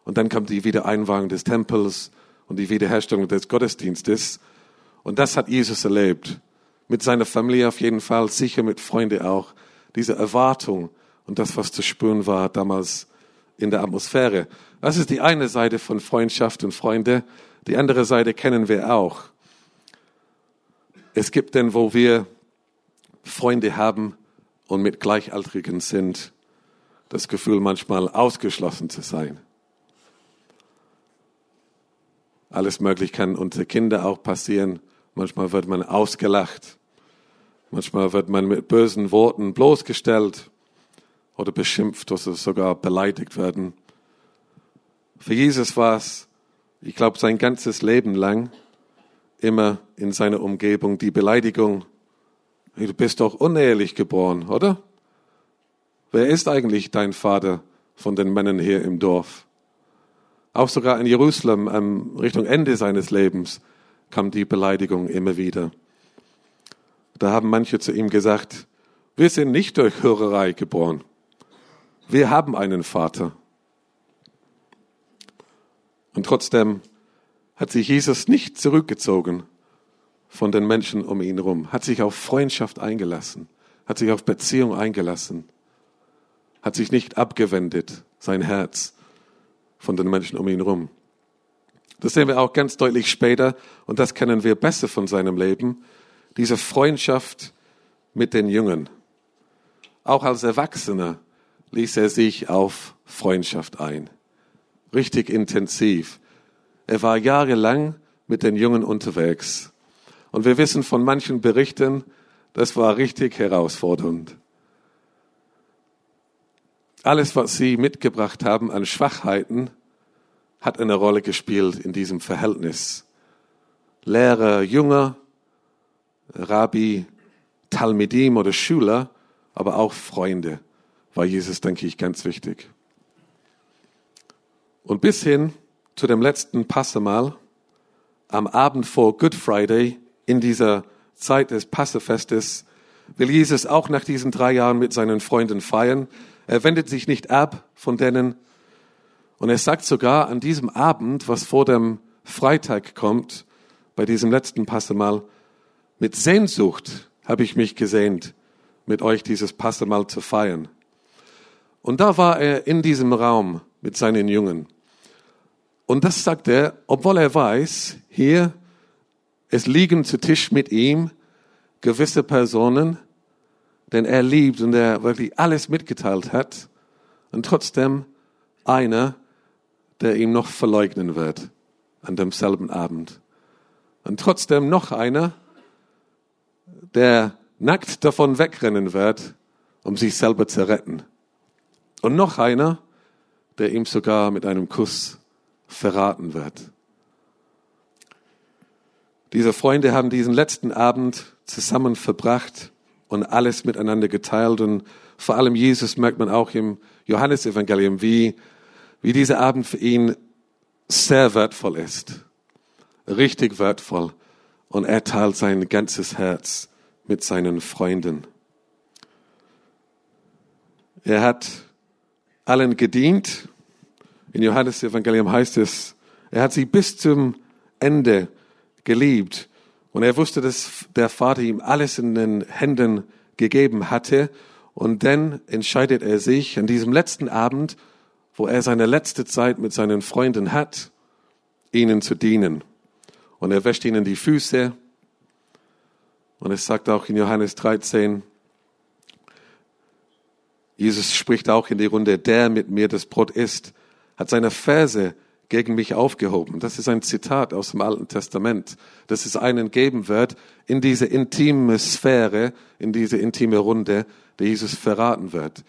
Und 0.04 0.18
dann 0.18 0.28
kam 0.28 0.46
die 0.46 0.64
Wiedereinwahrung 0.64 1.28
des 1.28 1.44
Tempels 1.44 2.10
und 2.48 2.58
die 2.58 2.70
Wiederherstellung 2.70 3.28
des 3.28 3.48
Gottesdienstes. 3.48 4.40
Und 5.02 5.18
das 5.18 5.36
hat 5.36 5.48
Jesus 5.48 5.84
erlebt. 5.84 6.40
Mit 6.88 7.02
seiner 7.02 7.24
Familie 7.24 7.68
auf 7.68 7.80
jeden 7.80 8.00
Fall, 8.00 8.28
sicher 8.30 8.62
mit 8.62 8.80
Freunden 8.80 9.22
auch. 9.22 9.52
Diese 9.96 10.14
Erwartung 10.14 10.90
und 11.26 11.38
das, 11.38 11.56
was 11.56 11.72
zu 11.72 11.82
spüren 11.82 12.26
war 12.26 12.48
damals 12.48 13.08
in 13.58 13.70
der 13.70 13.82
Atmosphäre. 13.82 14.46
Das 14.80 14.96
ist 14.96 15.10
die 15.10 15.20
eine 15.20 15.48
Seite 15.48 15.78
von 15.78 16.00
Freundschaft 16.00 16.64
und 16.64 16.72
Freunde. 16.72 17.24
Die 17.66 17.76
andere 17.76 18.04
Seite 18.04 18.34
kennen 18.34 18.68
wir 18.68 18.92
auch. 18.92 19.24
Es 21.14 21.30
gibt 21.30 21.54
denn, 21.54 21.74
wo 21.74 21.94
wir 21.94 22.26
Freunde 23.24 23.76
haben 23.76 24.16
und 24.68 24.82
mit 24.82 25.00
Gleichaltrigen 25.00 25.80
sind, 25.80 26.32
das 27.08 27.28
Gefühl 27.28 27.60
manchmal 27.60 28.08
ausgeschlossen 28.08 28.90
zu 28.90 29.00
sein. 29.00 29.40
Alles 32.50 32.80
möglich 32.80 33.12
kann 33.12 33.36
unter 33.36 33.64
Kinder 33.64 34.06
auch 34.06 34.22
passieren. 34.22 34.80
Manchmal 35.14 35.52
wird 35.52 35.66
man 35.66 35.82
ausgelacht. 35.82 36.78
Manchmal 37.70 38.12
wird 38.12 38.28
man 38.28 38.46
mit 38.46 38.68
bösen 38.68 39.10
Worten 39.10 39.54
bloßgestellt 39.54 40.50
oder 41.36 41.52
beschimpft 41.52 42.10
oder 42.12 42.34
sogar 42.34 42.74
beleidigt 42.74 43.36
werden. 43.36 43.74
Für 45.18 45.34
Jesus 45.34 45.76
war 45.76 45.96
es, 45.96 46.28
ich 46.80 46.94
glaube, 46.94 47.18
sein 47.18 47.38
ganzes 47.38 47.82
Leben 47.82 48.14
lang 48.14 48.50
immer 49.38 49.78
in 49.96 50.12
seiner 50.12 50.40
Umgebung 50.40 50.98
die 50.98 51.10
Beleidigung, 51.10 51.84
du 52.76 52.92
bist 52.94 53.20
doch 53.20 53.34
unehelich 53.34 53.94
geboren, 53.94 54.48
oder? 54.48 54.82
Wer 56.12 56.26
ist 56.28 56.48
eigentlich 56.48 56.90
dein 56.90 57.12
Vater 57.12 57.62
von 57.94 58.16
den 58.16 58.32
Männern 58.32 58.58
hier 58.58 58.82
im 58.82 58.98
Dorf? 58.98 59.46
Auch 60.52 60.68
sogar 60.68 60.98
in 61.00 61.06
Jerusalem, 61.06 61.68
ähm, 61.72 62.16
Richtung 62.18 62.46
Ende 62.46 62.76
seines 62.76 63.10
Lebens, 63.10 63.60
kam 64.10 64.30
die 64.30 64.44
Beleidigung 64.44 65.08
immer 65.08 65.36
wieder. 65.36 65.70
Da 67.18 67.30
haben 67.30 67.50
manche 67.50 67.78
zu 67.78 67.92
ihm 67.92 68.08
gesagt, 68.08 68.66
wir 69.16 69.30
sind 69.30 69.50
nicht 69.50 69.76
durch 69.78 70.02
Hörerei 70.02 70.52
geboren. 70.52 71.02
Wir 72.08 72.30
haben 72.30 72.54
einen 72.54 72.84
Vater. 72.84 73.32
Und 76.14 76.24
trotzdem 76.24 76.80
hat 77.56 77.70
sich 77.70 77.88
Jesus 77.88 78.28
nicht 78.28 78.58
zurückgezogen 78.58 79.42
von 80.28 80.52
den 80.52 80.66
Menschen 80.66 81.04
um 81.04 81.20
ihn 81.20 81.36
herum, 81.36 81.72
hat 81.72 81.82
sich 81.82 82.02
auf 82.02 82.14
Freundschaft 82.14 82.78
eingelassen, 82.78 83.48
hat 83.86 83.98
sich 83.98 84.12
auf 84.12 84.24
Beziehung 84.24 84.74
eingelassen, 84.74 85.48
hat 86.62 86.76
sich 86.76 86.92
nicht 86.92 87.18
abgewendet, 87.18 88.04
sein 88.18 88.40
Herz 88.40 88.94
von 89.78 89.96
den 89.96 90.08
Menschen 90.08 90.38
um 90.38 90.46
ihn 90.46 90.58
herum. 90.58 90.90
Das 91.98 92.14
sehen 92.14 92.28
wir 92.28 92.40
auch 92.40 92.52
ganz 92.52 92.76
deutlich 92.76 93.10
später 93.10 93.56
und 93.86 93.98
das 93.98 94.14
kennen 94.14 94.44
wir 94.44 94.54
besser 94.54 94.86
von 94.86 95.06
seinem 95.06 95.36
Leben, 95.36 95.82
diese 96.36 96.56
Freundschaft 96.56 97.52
mit 98.14 98.32
den 98.32 98.48
Jungen. 98.48 98.88
Auch 100.04 100.22
als 100.22 100.44
Erwachsener 100.44 101.18
ließ 101.70 101.96
er 101.96 102.08
sich 102.08 102.48
auf 102.48 102.94
Freundschaft 103.04 103.80
ein. 103.80 104.10
Richtig 104.94 105.30
intensiv. 105.30 106.20
Er 106.86 107.02
war 107.02 107.16
jahrelang 107.16 107.96
mit 108.26 108.42
den 108.42 108.56
Jungen 108.56 108.84
unterwegs. 108.84 109.72
Und 110.30 110.44
wir 110.44 110.58
wissen 110.58 110.82
von 110.82 111.04
manchen 111.04 111.40
Berichten, 111.40 112.04
das 112.52 112.76
war 112.76 112.96
richtig 112.96 113.38
herausfordernd. 113.38 114.36
Alles, 117.02 117.36
was 117.36 117.56
sie 117.56 117.76
mitgebracht 117.76 118.44
haben 118.44 118.70
an 118.70 118.86
Schwachheiten, 118.86 119.70
hat 120.60 120.80
eine 120.80 120.94
Rolle 120.94 121.22
gespielt 121.22 121.78
in 121.78 121.92
diesem 121.92 122.20
Verhältnis. 122.20 123.06
Lehrer, 124.04 124.62
Jünger, 124.62 125.16
Rabbi, 126.34 127.06
Talmidim 127.70 128.36
oder 128.36 128.52
Schüler, 128.52 129.10
aber 129.54 129.76
auch 129.76 129.92
Freunde 129.92 130.60
war 131.16 131.24
Jesus, 131.24 131.60
denke 131.60 131.86
ich, 131.86 131.96
ganz 131.96 132.24
wichtig. 132.24 132.68
Und 134.84 135.00
bis 135.00 135.22
hin 135.22 135.52
zu 135.96 136.06
dem 136.06 136.20
letzten 136.20 136.66
Passemal 136.66 137.36
am 138.28 138.46
Abend 138.46 138.86
vor 138.86 139.16
Good 139.16 139.34
Friday 139.34 139.98
in 140.26 140.40
dieser 140.40 140.84
Zeit 141.14 141.50
des 141.50 141.66
Passefestes 141.66 142.64
will 143.16 143.30
Jesus 143.30 143.66
auch 143.66 143.88
nach 143.88 144.04
diesen 144.04 144.30
drei 144.30 144.52
Jahren 144.52 144.78
mit 144.78 144.92
seinen 144.92 145.20
Freunden 145.20 145.60
feiern. 145.60 146.08
Er 146.46 146.64
wendet 146.64 146.88
sich 146.88 147.08
nicht 147.08 147.30
ab 147.30 147.64
von 147.74 147.96
denen. 147.96 148.34
Und 149.38 149.48
er 149.48 149.58
sagt 149.58 149.84
sogar 149.84 150.28
an 150.28 150.40
diesem 150.40 150.70
Abend, 150.70 151.28
was 151.28 151.44
vor 151.44 151.64
dem 151.64 151.98
Freitag 152.24 152.94
kommt, 152.94 153.44
bei 153.94 154.04
diesem 154.04 154.30
letzten 154.30 154.66
Passemal, 154.66 155.22
mit 155.98 156.14
Sehnsucht 156.14 157.10
habe 157.24 157.42
ich 157.42 157.56
mich 157.56 157.74
gesehnt, 157.74 158.34
mit 158.84 159.02
euch 159.02 159.22
dieses 159.22 159.52
Passemal 159.52 160.06
zu 160.06 160.20
feiern. 160.20 160.68
Und 161.86 162.00
da 162.00 162.16
war 162.18 162.40
er 162.40 162.66
in 162.66 162.82
diesem 162.82 163.12
Raum 163.12 163.60
mit 163.80 163.96
seinen 163.96 164.26
Jungen. 164.26 164.66
Und 165.86 166.02
das 166.02 166.24
sagt 166.24 166.48
er, 166.48 166.76
obwohl 166.88 167.16
er 167.16 167.32
weiß, 167.32 167.98
hier, 168.08 168.52
es 169.50 169.68
liegen 169.68 170.02
zu 170.02 170.18
Tisch 170.18 170.50
mit 170.50 170.72
ihm 170.72 171.12
gewisse 171.82 172.24
Personen, 172.24 172.98
den 173.92 174.04
er 174.04 174.24
liebt 174.24 174.60
und 174.62 174.72
der 174.72 175.04
wirklich 175.04 175.38
alles 175.38 175.68
mitgeteilt 175.68 176.32
hat. 176.32 176.68
Und 177.30 177.46
trotzdem 177.46 178.04
einer, 178.64 179.14
der 180.00 180.16
ihm 180.16 180.32
noch 180.32 180.48
verleugnen 180.48 181.14
wird 181.14 181.50
an 182.02 182.16
demselben 182.16 182.68
Abend. 182.68 183.20
Und 184.02 184.18
trotzdem 184.18 184.68
noch 184.68 184.90
einer, 184.90 185.34
der 186.96 187.38
nackt 187.60 188.04
davon 188.04 188.40
wegrennen 188.40 188.92
wird, 188.92 189.36
um 189.84 189.96
sich 189.96 190.16
selber 190.16 190.48
zu 190.48 190.66
retten. 190.66 191.04
Und 192.06 192.14
noch 192.14 192.38
einer, 192.38 192.78
der 193.58 193.72
ihm 193.72 193.84
sogar 193.84 194.30
mit 194.30 194.46
einem 194.46 194.68
Kuss 194.68 195.18
verraten 195.66 196.34
wird. 196.34 196.70
Diese 199.32 199.52
Freunde 199.52 199.90
haben 199.90 200.08
diesen 200.08 200.32
letzten 200.32 200.70
Abend 200.70 201.24
zusammen 201.46 201.96
verbracht 201.96 202.70
und 203.08 203.24
alles 203.24 203.64
miteinander 203.64 204.06
geteilt. 204.06 204.60
Und 204.60 204.84
vor 205.16 205.34
allem 205.34 205.56
Jesus 205.56 205.96
merkt 205.96 206.20
man 206.20 206.28
auch 206.28 206.54
im 206.54 206.78
Johannesevangelium, 207.06 208.00
wie, 208.00 208.36
wie 209.02 209.12
dieser 209.12 209.40
Abend 209.40 209.66
für 209.66 209.78
ihn 209.78 210.14
sehr 210.86 211.34
wertvoll 211.34 211.76
ist. 211.76 212.24
Richtig 213.08 213.58
wertvoll. 213.58 214.12
Und 214.68 214.84
er 214.84 215.02
teilt 215.02 215.34
sein 215.34 215.68
ganzes 215.68 216.18
Herz 216.18 216.68
mit 217.08 217.24
seinen 217.24 217.60
Freunden. 217.60 218.22
Er 221.02 221.22
hat 221.22 221.65
allen 222.46 222.78
gedient. 222.78 223.48
In 224.32 224.42
Johannes 224.42 224.82
Evangelium 224.82 225.30
heißt 225.30 225.58
es, 225.58 225.94
er 226.30 226.42
hat 226.42 226.52
sie 226.52 226.64
bis 226.64 226.96
zum 226.96 227.34
Ende 227.78 228.28
geliebt. 228.84 229.50
Und 229.92 230.02
er 230.02 230.16
wusste, 230.16 230.40
dass 230.40 230.86
der 230.94 231.08
Vater 231.08 231.42
ihm 231.42 231.60
alles 231.60 231.98
in 231.98 232.14
den 232.14 232.44
Händen 232.48 233.04
gegeben 233.36 233.90
hatte. 233.90 234.30
Und 234.74 235.04
dann 235.04 235.40
entscheidet 235.46 236.02
er 236.02 236.18
sich 236.18 236.58
an 236.58 236.66
diesem 236.66 236.92
letzten 236.92 237.28
Abend, 237.28 237.76
wo 238.34 238.46
er 238.46 238.62
seine 238.62 238.86
letzte 238.86 239.24
Zeit 239.24 239.58
mit 239.58 239.72
seinen 239.72 240.02
Freunden 240.02 240.52
hat, 240.52 240.90
ihnen 241.72 242.02
zu 242.02 242.14
dienen. 242.14 242.62
Und 243.38 243.52
er 243.52 243.64
wäscht 243.64 243.84
ihnen 243.84 244.04
die 244.04 244.16
Füße. 244.16 244.72
Und 246.38 246.52
es 246.52 246.66
sagt 246.66 246.88
auch 246.88 247.08
in 247.08 247.16
Johannes 247.16 247.54
13, 247.54 248.22
Jesus 250.76 251.14
spricht 251.14 251.48
auch 251.48 251.70
in 251.70 251.78
die 251.78 251.86
Runde, 251.86 252.18
der 252.18 252.48
mit 252.50 252.70
mir 252.70 252.88
das 252.88 253.06
Brot 253.06 253.30
isst, 253.30 253.72
hat 254.16 254.28
seine 254.28 254.50
Verse 254.50 255.14
gegen 255.48 255.74
mich 255.74 255.94
aufgehoben. 255.94 256.58
Das 256.60 256.78
ist 256.78 256.88
ein 256.88 257.02
Zitat 257.02 257.54
aus 257.54 257.70
dem 257.70 257.80
Alten 257.80 258.08
Testament, 258.08 258.76
dass 259.06 259.26
es 259.26 259.36
einen 259.36 259.70
geben 259.70 260.08
wird 260.08 260.36
in 260.66 260.80
diese 260.80 261.06
intime 261.06 261.78
Sphäre, 261.78 262.52
in 262.78 262.92
diese 262.92 263.16
intime 263.16 263.58
Runde, 263.58 264.06
der 264.38 264.48
Jesus 264.48 264.74
verraten 264.74 265.32
wird. 265.32 265.64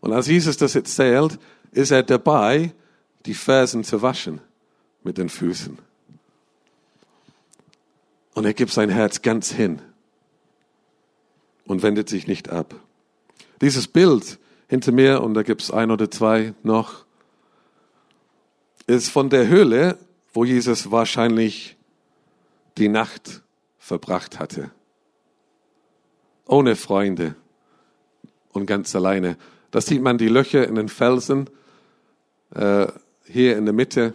Und 0.00 0.12
als 0.12 0.26
Jesus 0.26 0.56
das 0.56 0.74
erzählt, 0.74 1.38
ist 1.72 1.90
er 1.90 2.02
dabei, 2.02 2.72
die 3.24 3.34
Fersen 3.34 3.84
zu 3.84 4.02
waschen 4.02 4.40
mit 5.02 5.16
den 5.16 5.28
Füßen. 5.28 5.78
Und 8.34 8.44
er 8.44 8.52
gibt 8.52 8.72
sein 8.72 8.90
Herz 8.90 9.22
ganz 9.22 9.52
hin 9.52 9.80
und 11.66 11.82
wendet 11.82 12.08
sich 12.08 12.26
nicht 12.26 12.50
ab. 12.50 12.74
Dieses 13.64 13.88
Bild 13.88 14.38
hinter 14.68 14.92
mir, 14.92 15.22
und 15.22 15.32
da 15.32 15.42
gibt 15.42 15.62
es 15.62 15.70
ein 15.70 15.90
oder 15.90 16.10
zwei 16.10 16.52
noch, 16.62 17.06
ist 18.86 19.08
von 19.08 19.30
der 19.30 19.48
Höhle, 19.48 19.96
wo 20.34 20.44
Jesus 20.44 20.90
wahrscheinlich 20.90 21.78
die 22.76 22.90
Nacht 22.90 23.40
verbracht 23.78 24.38
hatte. 24.38 24.70
Ohne 26.46 26.76
Freunde 26.76 27.36
und 28.52 28.66
ganz 28.66 28.94
alleine. 28.94 29.38
Da 29.70 29.80
sieht 29.80 30.02
man 30.02 30.18
die 30.18 30.28
Löcher 30.28 30.68
in 30.68 30.74
den 30.74 30.90
Felsen 30.90 31.48
äh, 32.54 32.88
hier 33.24 33.56
in 33.56 33.64
der 33.64 33.72
Mitte 33.72 34.12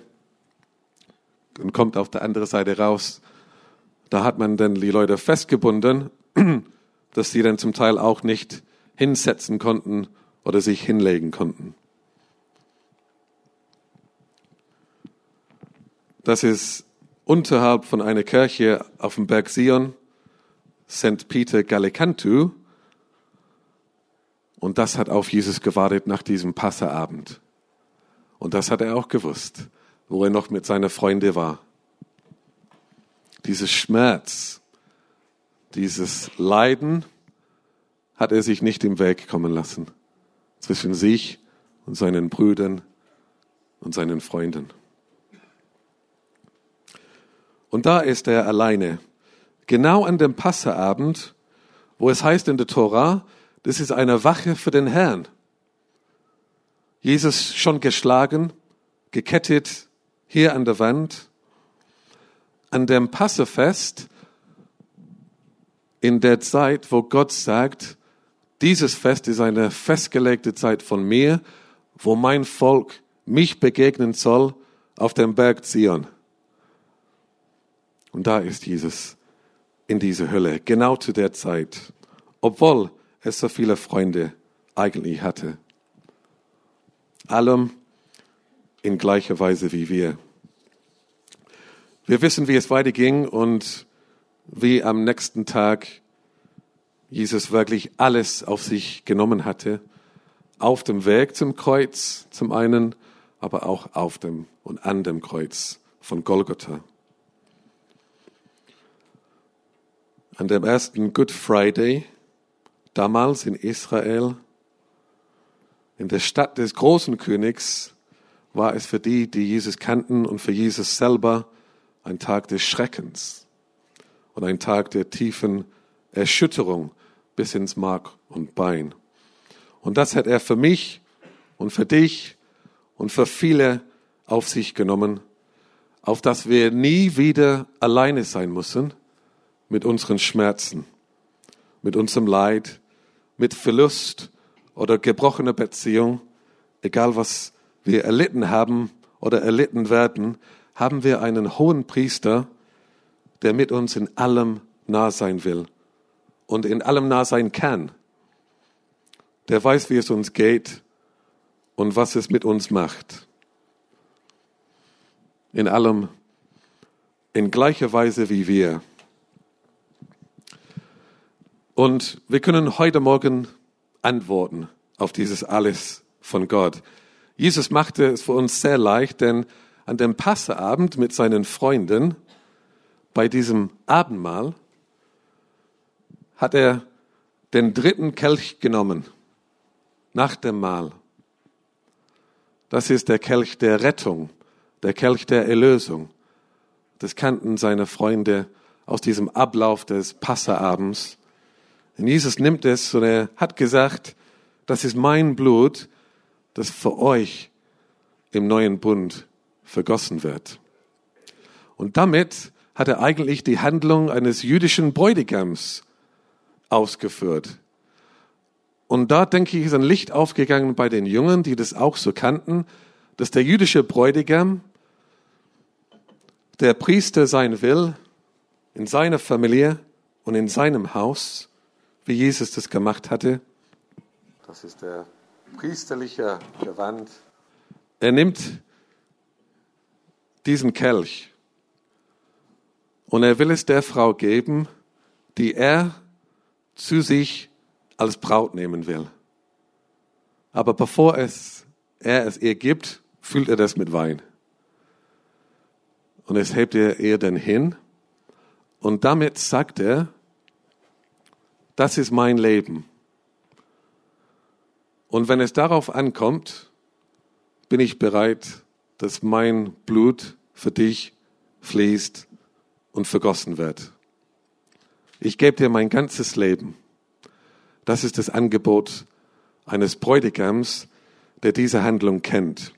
und 1.60 1.74
kommt 1.74 1.98
auf 1.98 2.10
der 2.10 2.22
anderen 2.22 2.48
Seite 2.48 2.78
raus. 2.78 3.20
Da 4.12 4.24
hat 4.24 4.38
man 4.38 4.58
dann 4.58 4.76
die 4.76 4.92
Leute 4.92 5.18
festgebunden, 5.18 6.12
dass 7.14 7.32
sie 7.32 7.42
dann 7.42 7.58
zum 7.58 7.74
Teil 7.74 7.98
auch 7.98 8.22
nicht 8.22 8.62
hinsetzen 9.00 9.60
konnten 9.60 10.08
oder 10.44 10.60
sich 10.60 10.82
hinlegen 10.82 11.32
konnten. 11.32 11.74
Das 16.26 16.44
ist 16.44 16.84
unterhalb 17.24 17.86
von 17.86 18.02
einer 18.02 18.24
Kirche 18.24 18.86
auf 18.98 19.16
dem 19.16 19.26
Berg 19.26 19.50
Sion, 19.50 19.94
St. 20.90 21.30
Peter 21.30 21.64
Gallicantu. 21.64 22.52
Und 24.60 24.78
das 24.78 24.98
hat 24.98 25.10
auf 25.10 25.32
Jesus 25.32 25.62
gewartet 25.62 26.06
nach 26.06 26.22
diesem 26.22 26.54
Passeabend. 26.54 27.40
Und 28.38 28.54
das 28.54 28.70
hat 28.70 28.82
er 28.82 28.98
auch 28.98 29.08
gewusst, 29.08 29.70
wo 30.10 30.26
er 30.26 30.30
noch 30.30 30.50
mit 30.50 30.66
seiner 30.66 30.90
Freunde 30.90 31.36
war. 31.36 31.60
Dieses 33.46 33.72
Schmerz, 33.72 34.60
dieses 35.74 36.30
Leiden 36.38 37.06
hat 38.20 38.34
er 38.34 38.44
sich 38.44 38.62
nicht 38.62 38.84
im 38.84 39.00
Weg 39.00 39.30
kommen 39.30 39.54
lassen 39.54 39.88
zwischen 40.60 40.94
sich 40.94 41.40
und 41.86 41.96
seinen 41.96 42.30
Brüdern 42.30 42.82
und 43.80 43.96
seinen 43.96 44.20
Freunden. 44.20 44.68
Und 47.70 47.86
da 47.86 48.00
ist 48.02 48.28
er 48.28 48.46
alleine, 48.46 49.00
genau 49.68 50.04
an 50.04 50.18
dem 50.18 50.34
Passeabend, 50.34 51.34
wo 51.98 52.10
es 52.10 52.22
heißt 52.22 52.50
in 52.50 52.58
der 52.58 52.68
Tora, 52.68 53.26
das 53.64 53.80
ist 53.80 53.92
eine 53.92 54.24
Wache 54.24 54.56
für 54.56 54.72
den 54.72 54.88
Herrn. 54.88 55.28
Jesus 57.02 57.56
schon 57.56 57.80
geschlagen, 57.80 58.52
gekettet 59.12 59.88
hier 60.28 60.56
an 60.56 60.66
der 60.66 60.80
Wand. 60.80 61.30
An 62.72 62.86
dem 62.86 63.10
Passefest, 63.10 64.10
in 66.02 66.20
der 66.20 66.40
Zeit, 66.40 66.92
wo 66.92 67.02
Gott 67.02 67.32
sagt, 67.32 67.98
dieses 68.62 68.96
Fest 68.96 69.28
ist 69.28 69.40
eine 69.40 69.72
festgelegte 69.72 70.54
Zeit 70.54 70.84
von 70.84 71.04
mir, 71.04 71.42
wo 71.98 72.16
mein 72.16 72.46
Volk 72.46 73.02
mich 73.26 73.60
begegnen 73.60 74.14
soll 74.14 74.54
auf 74.98 75.14
dem 75.14 75.36
Berg 75.36 75.66
Zion. 75.66 76.08
Und 78.12 78.28
da 78.28 78.40
ist 78.40 78.66
Jesus 78.66 79.18
in 79.88 80.00
dieser 80.00 80.32
Hölle, 80.32 80.60
genau 80.60 80.96
zu 80.96 81.14
der 81.14 81.32
Zeit, 81.32 81.94
obwohl 82.42 82.92
er 83.22 83.32
so 83.32 83.50
viele 83.50 83.76
Freunde 83.76 84.34
eigentlich 84.76 85.22
hatte. 85.22 85.58
Allem 87.28 87.72
in 88.82 88.98
gleicher 88.98 89.40
Weise 89.40 89.72
wie 89.72 89.90
wir. 89.90 90.18
Wir 92.06 92.22
wissen, 92.22 92.48
wie 92.48 92.56
es 92.56 92.70
weiterging 92.70 93.28
und 93.28 93.86
wie 94.48 94.84
am 94.84 95.04
nächsten 95.04 95.46
Tag 95.46 95.88
Jesus 97.10 97.52
wirklich 97.52 97.92
alles 97.98 98.44
auf 98.44 98.64
sich 98.64 99.04
genommen 99.06 99.46
hatte, 99.46 99.82
auf 100.60 100.84
dem 100.84 101.06
Weg 101.06 101.36
zum 101.36 101.56
Kreuz 101.56 102.28
zum 102.30 102.52
einen, 102.52 102.96
aber 103.40 103.66
auch 103.66 103.94
auf 103.94 104.18
dem 104.18 104.46
und 104.64 104.86
an 104.86 105.04
dem 105.04 105.22
Kreuz 105.22 105.80
von 106.02 106.24
Golgotha. 106.24 106.84
An 110.36 110.48
dem 110.48 110.64
ersten 110.64 111.14
Good 111.14 111.32
Friday, 111.32 112.06
damals 112.94 113.46
in 113.46 113.56
Israel, 113.56 114.36
in 115.98 116.08
der 116.08 116.20
Stadt 116.20 116.58
des 116.58 116.76
großen 116.76 117.18
Königs, 117.18 117.94
war 118.54 118.76
es 118.76 118.86
für 118.86 119.00
die, 119.00 119.30
die 119.30 119.48
Jesus 119.48 119.78
kannten 119.78 120.26
und 120.26 120.40
für 120.40 120.52
Jesus 120.52 120.98
selber 120.98 121.48
ein 122.04 122.20
Tag 122.20 122.48
des 122.48 122.62
Schreckens 122.62 123.48
und 124.34 124.44
ein 124.44 124.60
Tag 124.60 124.92
der 124.92 125.10
tiefen 125.10 125.66
Erschütterung 126.12 126.92
bis 127.40 127.56
ins 127.56 127.78
Mark 127.78 128.10
und 128.28 128.54
Bein. 128.54 128.94
Und 129.80 129.96
das 129.96 130.14
hat 130.14 130.28
er 130.28 130.42
für 130.42 130.58
mich 130.58 131.00
und 131.58 131.70
für 131.70 131.86
dich 131.86 132.36
und 132.98 133.14
für 133.14 133.26
viele 133.26 133.80
auf 134.26 134.50
sich 134.50 134.76
genommen, 134.76 135.22
auf 136.02 136.22
dass 136.22 136.50
wir 136.50 136.70
nie 136.72 137.16
wieder 137.16 137.66
alleine 137.80 138.26
sein 138.26 138.52
müssen, 138.52 138.94
mit 139.70 139.86
unseren 139.86 140.20
Schmerzen, 140.20 140.84
mit 141.82 141.96
unserem 141.96 142.28
Leid, 142.28 142.82
mit 143.38 143.54
Verlust 143.54 144.32
oder 144.76 144.98
gebrochener 144.98 145.54
Beziehung, 145.54 146.20
egal 146.82 147.16
was 147.16 147.54
wir 147.86 148.04
erlitten 148.04 148.50
haben 148.50 148.92
oder 149.22 149.42
erlitten 149.42 149.90
werden, 149.90 150.38
haben 150.76 151.06
wir 151.06 151.22
einen 151.22 151.58
hohen 151.58 151.88
Priester, 151.88 152.50
der 153.44 153.54
mit 153.54 153.72
uns 153.72 153.96
in 153.96 154.10
allem 154.18 154.60
nah 154.88 155.10
sein 155.10 155.46
will 155.46 155.68
und 156.50 156.66
in 156.66 156.82
allem 156.82 157.08
nah 157.08 157.26
sein 157.26 157.52
kann. 157.52 157.92
Der 159.50 159.64
weiß, 159.64 159.92
wie 159.92 159.98
es 159.98 160.10
uns 160.10 160.34
geht 160.34 160.82
und 161.76 161.96
was 161.96 162.16
es 162.16 162.32
mit 162.32 162.44
uns 162.44 162.72
macht. 162.72 163.28
In 165.54 165.68
allem, 165.68 166.10
in 167.34 167.52
gleicher 167.52 167.94
Weise 167.94 168.32
wie 168.32 168.48
wir. 168.48 168.82
Und 171.76 172.20
wir 172.28 172.40
können 172.40 172.80
heute 172.80 173.00
Morgen 173.00 173.48
antworten 174.02 174.70
auf 174.98 175.14
dieses 175.14 175.44
alles 175.44 176.02
von 176.20 176.48
Gott. 176.48 176.82
Jesus 177.38 177.70
machte 177.70 178.08
es 178.08 178.24
für 178.24 178.34
uns 178.34 178.60
sehr 178.60 178.80
leicht, 178.80 179.22
denn 179.22 179.46
an 179.86 179.98
dem 179.98 180.16
Passeabend 180.16 180.98
mit 180.98 181.14
seinen 181.14 181.46
Freunden 181.46 182.16
bei 183.14 183.28
diesem 183.28 183.70
Abendmahl 183.86 184.56
hat 186.40 186.56
er 186.56 186.82
den 187.54 187.74
dritten 187.74 188.16
Kelch 188.16 188.60
genommen 188.60 189.06
nach 190.14 190.36
dem 190.38 190.60
Mahl. 190.60 190.94
Das 192.70 192.90
ist 192.90 193.10
der 193.10 193.20
Kelch 193.20 193.58
der 193.58 193.84
Rettung, 193.84 194.30
der 194.82 194.94
Kelch 194.94 195.26
der 195.26 195.48
Erlösung. 195.48 196.10
Das 197.00 197.16
kannten 197.16 197.58
seine 197.58 197.86
Freunde 197.86 198.48
aus 198.86 199.02
diesem 199.02 199.30
Ablauf 199.30 199.84
des 199.84 200.14
Passeabends. 200.14 201.18
Und 201.98 202.08
Jesus 202.08 202.40
nimmt 202.40 202.64
es 202.64 202.94
und 202.96 203.04
er 203.04 203.30
hat 203.36 203.58
gesagt, 203.58 204.16
das 204.66 204.86
ist 204.86 204.96
mein 204.96 205.36
Blut, 205.36 205.90
das 206.54 206.70
für 206.70 206.98
euch 206.98 207.52
im 208.32 208.48
neuen 208.48 208.80
Bund 208.80 209.28
vergossen 209.64 210.24
wird. 210.24 210.60
Und 211.76 211.98
damit 211.98 212.54
hat 212.76 212.88
er 212.88 213.02
eigentlich 213.02 213.44
die 213.44 213.60
Handlung 213.60 214.10
eines 214.10 214.42
jüdischen 214.42 214.94
Bräutigams 214.94 215.84
ausgeführt. 216.70 217.58
Und 218.88 219.12
da 219.12 219.26
denke 219.26 219.58
ich, 219.58 219.66
ist 219.66 219.74
ein 219.74 219.82
Licht 219.82 220.12
aufgegangen 220.12 220.76
bei 220.76 220.90
den 220.90 221.06
Jungen, 221.06 221.44
die 221.44 221.56
das 221.56 221.74
auch 221.74 221.98
so 221.98 222.12
kannten, 222.14 222.66
dass 223.18 223.32
der 223.32 223.44
jüdische 223.44 223.84
Bräutigam 223.84 224.62
der 226.60 226.74
Priester 226.74 227.28
sein 227.28 227.62
will 227.62 227.94
in 228.74 228.88
seiner 228.88 229.20
Familie 229.20 229.80
und 230.24 230.36
in 230.36 230.48
seinem 230.48 230.94
Haus 230.94 231.50
wie 232.06 232.14
Jesus 232.14 232.52
das 232.52 232.70
gemacht 232.70 233.12
hatte. 233.12 233.40
Das 234.48 234.64
ist 234.64 234.82
der 234.82 235.06
priesterliche 235.58 236.40
Gewand. 236.60 237.10
Er 238.00 238.12
nimmt 238.12 238.40
diesen 240.48 240.74
Kelch 240.74 241.32
und 243.06 243.22
er 243.22 243.38
will 243.38 243.52
es 243.52 243.66
der 243.66 243.84
Frau 243.84 244.16
geben, 244.16 244.68
die 245.38 245.54
er 245.54 245.94
zu 246.80 247.02
sich 247.02 247.50
als 247.98 248.18
Braut 248.18 248.56
nehmen 248.56 248.88
will. 248.88 249.08
Aber 250.52 250.74
bevor 250.74 251.18
es, 251.18 251.66
er 252.00 252.26
es 252.26 252.38
ihr 252.38 252.56
gibt, 252.56 253.02
füllt 253.22 253.50
er 253.50 253.58
das 253.58 253.76
mit 253.76 253.92
Wein. 253.92 254.22
Und 256.26 256.38
es 256.38 256.56
hebt 256.56 256.76
er 256.76 257.00
ihr 257.00 257.18
dann 257.18 257.36
hin. 257.36 257.76
Und 258.80 259.04
damit 259.04 259.38
sagt 259.38 259.80
er, 259.80 260.08
das 261.76 261.98
ist 261.98 262.12
mein 262.12 262.38
Leben. 262.38 262.86
Und 265.10 265.28
wenn 265.28 265.42
es 265.42 265.54
darauf 265.54 265.94
ankommt, 265.94 266.72
bin 267.68 267.80
ich 267.80 268.00
bereit, 268.00 268.64
dass 268.98 269.22
mein 269.22 269.74
Blut 269.86 270.38
für 270.54 270.72
dich 270.72 271.14
fließt 271.62 272.28
und 272.92 273.06
vergossen 273.06 273.58
wird. 273.58 273.92
Ich 275.20 275.38
gebe 275.38 275.58
dir 275.58 275.70
mein 275.70 275.90
ganzes 275.90 276.36
Leben. 276.36 276.78
Das 277.86 278.04
ist 278.04 278.18
das 278.18 278.30
Angebot 278.30 279.06
eines 279.66 279.96
Bräutigams, 279.96 280.88
der 281.44 281.52
diese 281.52 281.84
Handlung 281.84 282.22
kennt. 282.22 282.74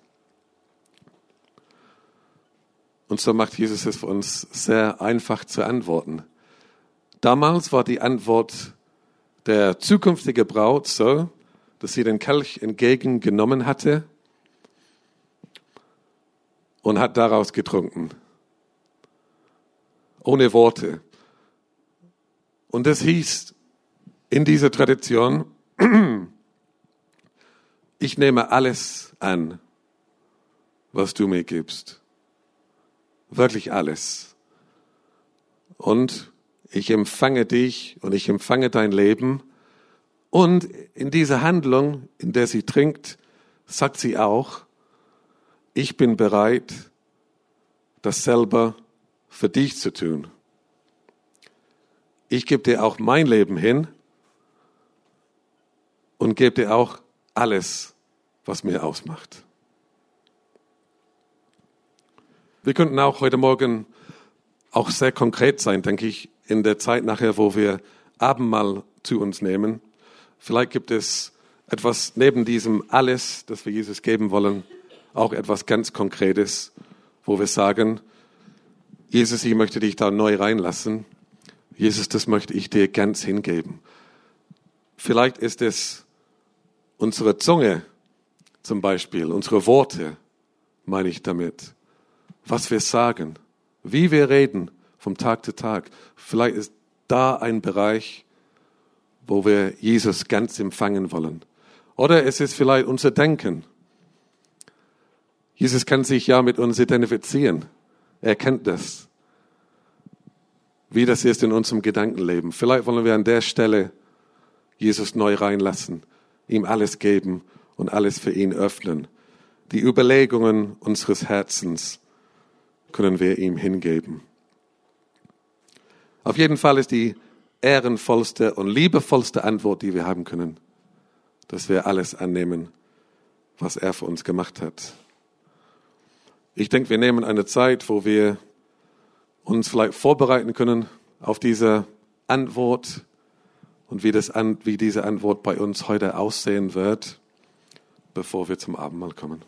Und 3.08 3.20
so 3.20 3.34
macht 3.34 3.58
Jesus 3.58 3.86
es 3.86 3.98
für 3.98 4.08
uns 4.08 4.48
sehr 4.52 5.02
einfach 5.02 5.46
zu 5.46 5.66
antworten. 5.66 6.24
Damals 7.20 7.72
war 7.72 7.84
die 7.84 8.02
Antwort 8.02 8.74
der 9.46 9.80
zukünftige 9.80 10.46
Braut 10.46 10.88
so, 10.88 11.30
dass 11.80 11.94
sie 11.94 12.04
den 12.04 12.20
Kelch 12.20 12.60
entgegengenommen 12.62 13.66
hatte 13.66 14.04
und 16.82 17.00
hat 17.00 17.18
daraus 17.18 17.54
getrunken. 17.54 18.10
Ohne 20.24 20.54
Worte. 20.54 21.02
Und 22.72 22.88
das 22.88 23.02
hieß 23.02 23.54
in 24.30 24.46
dieser 24.46 24.72
Tradition, 24.72 25.46
ich 28.00 28.18
nehme 28.18 28.52
alles 28.52 29.14
an, 29.20 29.60
was 30.94 31.14
du 31.14 31.28
mir 31.28 31.44
gibst. 31.44 32.02
Wirklich 33.30 33.74
alles. 33.74 34.36
Und 35.78 36.32
ich 36.72 36.90
empfange 36.92 37.46
dich 37.46 37.98
und 38.02 38.14
ich 38.14 38.30
empfange 38.30 38.70
dein 38.70 38.94
Leben. 38.94 39.44
Und 40.30 40.64
in 40.94 41.12
dieser 41.12 41.42
Handlung, 41.42 42.08
in 42.18 42.32
der 42.32 42.48
sie 42.48 42.64
trinkt, 42.64 43.18
sagt 43.66 43.98
sie 43.98 44.18
auch, 44.18 44.62
ich 45.74 45.98
bin 45.98 46.16
bereit, 46.16 46.74
das 48.02 48.24
selber 48.24 48.76
für 49.28 49.50
dich 49.50 49.78
zu 49.78 49.92
tun. 49.92 50.28
Ich 52.34 52.46
gebe 52.46 52.64
dir 52.64 52.82
auch 52.82 52.98
mein 52.98 53.28
Leben 53.28 53.58
hin 53.58 53.88
und 56.18 56.36
gebe 56.36 56.52
dir 56.52 56.74
auch 56.74 57.02
alles, 57.34 57.94
was 58.46 58.64
mir 58.64 58.86
ausmacht. 58.86 59.44
Wir 62.64 62.74
könnten 62.74 62.98
auch 63.00 63.20
heute 63.20 63.36
Morgen 63.36 63.86
auch 64.72 64.92
sehr 64.92 65.12
konkret 65.12 65.60
sein, 65.60 65.82
denke 65.82 66.08
ich, 66.08 66.30
in 66.48 66.64
der 66.64 66.80
Zeit 66.80 67.04
nachher, 67.04 67.36
wo 67.36 67.54
wir 67.54 67.82
Abendmahl 68.18 68.84
zu 69.04 69.20
uns 69.20 69.42
nehmen. 69.42 69.82
Vielleicht 70.40 70.72
gibt 70.72 70.90
es 70.90 71.34
etwas 71.68 72.14
neben 72.16 72.46
diesem 72.46 72.86
alles, 72.88 73.46
das 73.46 73.66
wir 73.66 73.74
Jesus 73.74 74.04
geben 74.04 74.32
wollen, 74.32 74.64
auch 75.14 75.34
etwas 75.34 75.66
ganz 75.66 75.92
Konkretes, 75.92 76.72
wo 77.26 77.40
wir 77.40 77.48
sagen, 77.48 78.00
Jesus, 79.10 79.44
ich 79.44 79.54
möchte 79.54 79.82
dich 79.82 79.98
da 79.98 80.12
neu 80.12 80.36
reinlassen. 80.38 81.04
Jesus, 81.76 82.10
das 82.10 82.28
möchte 82.28 82.54
ich 82.54 82.70
dir 82.70 82.88
ganz 82.88 83.24
hingeben. 83.24 83.80
Vielleicht 84.98 85.38
ist 85.38 85.62
es 85.62 86.06
unsere 86.98 87.38
Zunge 87.38 87.84
zum 88.62 88.82
Beispiel, 88.82 89.32
unsere 89.32 89.66
Worte, 89.66 90.18
meine 90.86 91.10
ich 91.10 91.24
damit, 91.24 91.74
was 92.46 92.70
wir 92.70 92.80
sagen, 92.80 93.36
wie 93.84 94.12
wir 94.12 94.30
reden 94.30 94.72
vom 94.98 95.18
Tag 95.18 95.44
zu 95.46 95.56
Tag. 95.56 95.90
Vielleicht 96.16 96.56
ist 96.56 96.74
da 97.08 97.36
ein 97.36 97.62
Bereich, 97.62 98.26
wo 99.26 99.46
wir 99.46 99.74
Jesus 99.80 100.28
ganz 100.28 100.60
empfangen 100.60 101.12
wollen. 101.12 101.42
Oder 101.96 102.26
es 102.26 102.40
ist 102.40 102.54
vielleicht 102.54 102.88
unser 102.88 103.12
Denken. 103.12 103.64
Jesus 105.56 105.86
kann 105.86 106.04
sich 106.04 106.28
ja 106.28 106.42
mit 106.42 106.60
uns 106.60 106.80
identifizieren. 106.80 107.66
Er 108.22 108.36
kennt 108.36 108.68
das. 108.68 109.08
Wie 110.92 111.06
das 111.06 111.24
ist 111.24 111.42
in 111.42 111.54
unserem 111.54 111.82
Gedankenleben. 111.82 112.52
Vielleicht 112.52 112.86
wollen 112.86 113.06
wir 113.06 113.16
an 113.16 113.24
der 113.24 113.40
Stelle 113.42 113.92
Jesus 114.78 115.16
neu 115.16 115.36
reinlassen, 115.36 116.04
ihm 116.50 116.66
alles 116.66 117.00
geben 117.00 117.44
und 117.78 117.94
alles 117.94 118.20
für 118.20 118.32
ihn 118.32 118.52
öffnen. 118.54 119.08
Die 119.72 119.80
Überlegungen 119.80 120.76
unseres 120.82 121.30
Herzens 121.30 122.02
können 122.92 123.22
wir 123.22 123.38
ihm 123.38 123.56
hingeben. 123.56 124.22
Auf 126.26 126.38
jeden 126.38 126.58
Fall 126.58 126.78
ist 126.78 126.92
die 126.92 127.16
ehrenvollste 127.62 128.54
und 128.56 128.68
liebevollste 128.68 129.46
Antwort, 129.46 129.84
die 129.84 129.94
wir 129.94 130.06
haben 130.06 130.26
können, 130.26 130.60
dass 131.48 131.70
wir 131.70 131.88
alles 131.88 132.16
annehmen, 132.16 132.68
was 133.58 133.78
er 133.78 133.94
für 133.94 134.06
uns 134.06 134.26
gemacht 134.26 134.62
hat. 134.62 134.94
Ich 136.54 136.68
denke, 136.68 136.90
wir 136.90 136.98
nehmen 136.98 137.24
eine 137.24 137.46
Zeit, 137.46 137.88
wo 137.88 138.04
wir 138.04 138.38
uns 139.44 139.68
vielleicht 139.68 139.94
vorbereiten 139.94 140.54
können 140.54 140.88
auf 141.20 141.40
diese 141.40 141.86
Antwort 142.28 143.06
und 143.88 144.04
wie, 144.04 144.12
das, 144.12 144.32
wie 144.64 144.78
diese 144.78 145.04
Antwort 145.04 145.44
bei 145.44 145.58
uns 145.58 145.88
heute 145.88 146.18
aussehen 146.18 146.74
wird, 146.74 147.20
bevor 148.14 148.50
wir 148.50 148.58
zum 148.58 148.76
Abendmahl 148.76 149.12
kommen. 149.12 149.42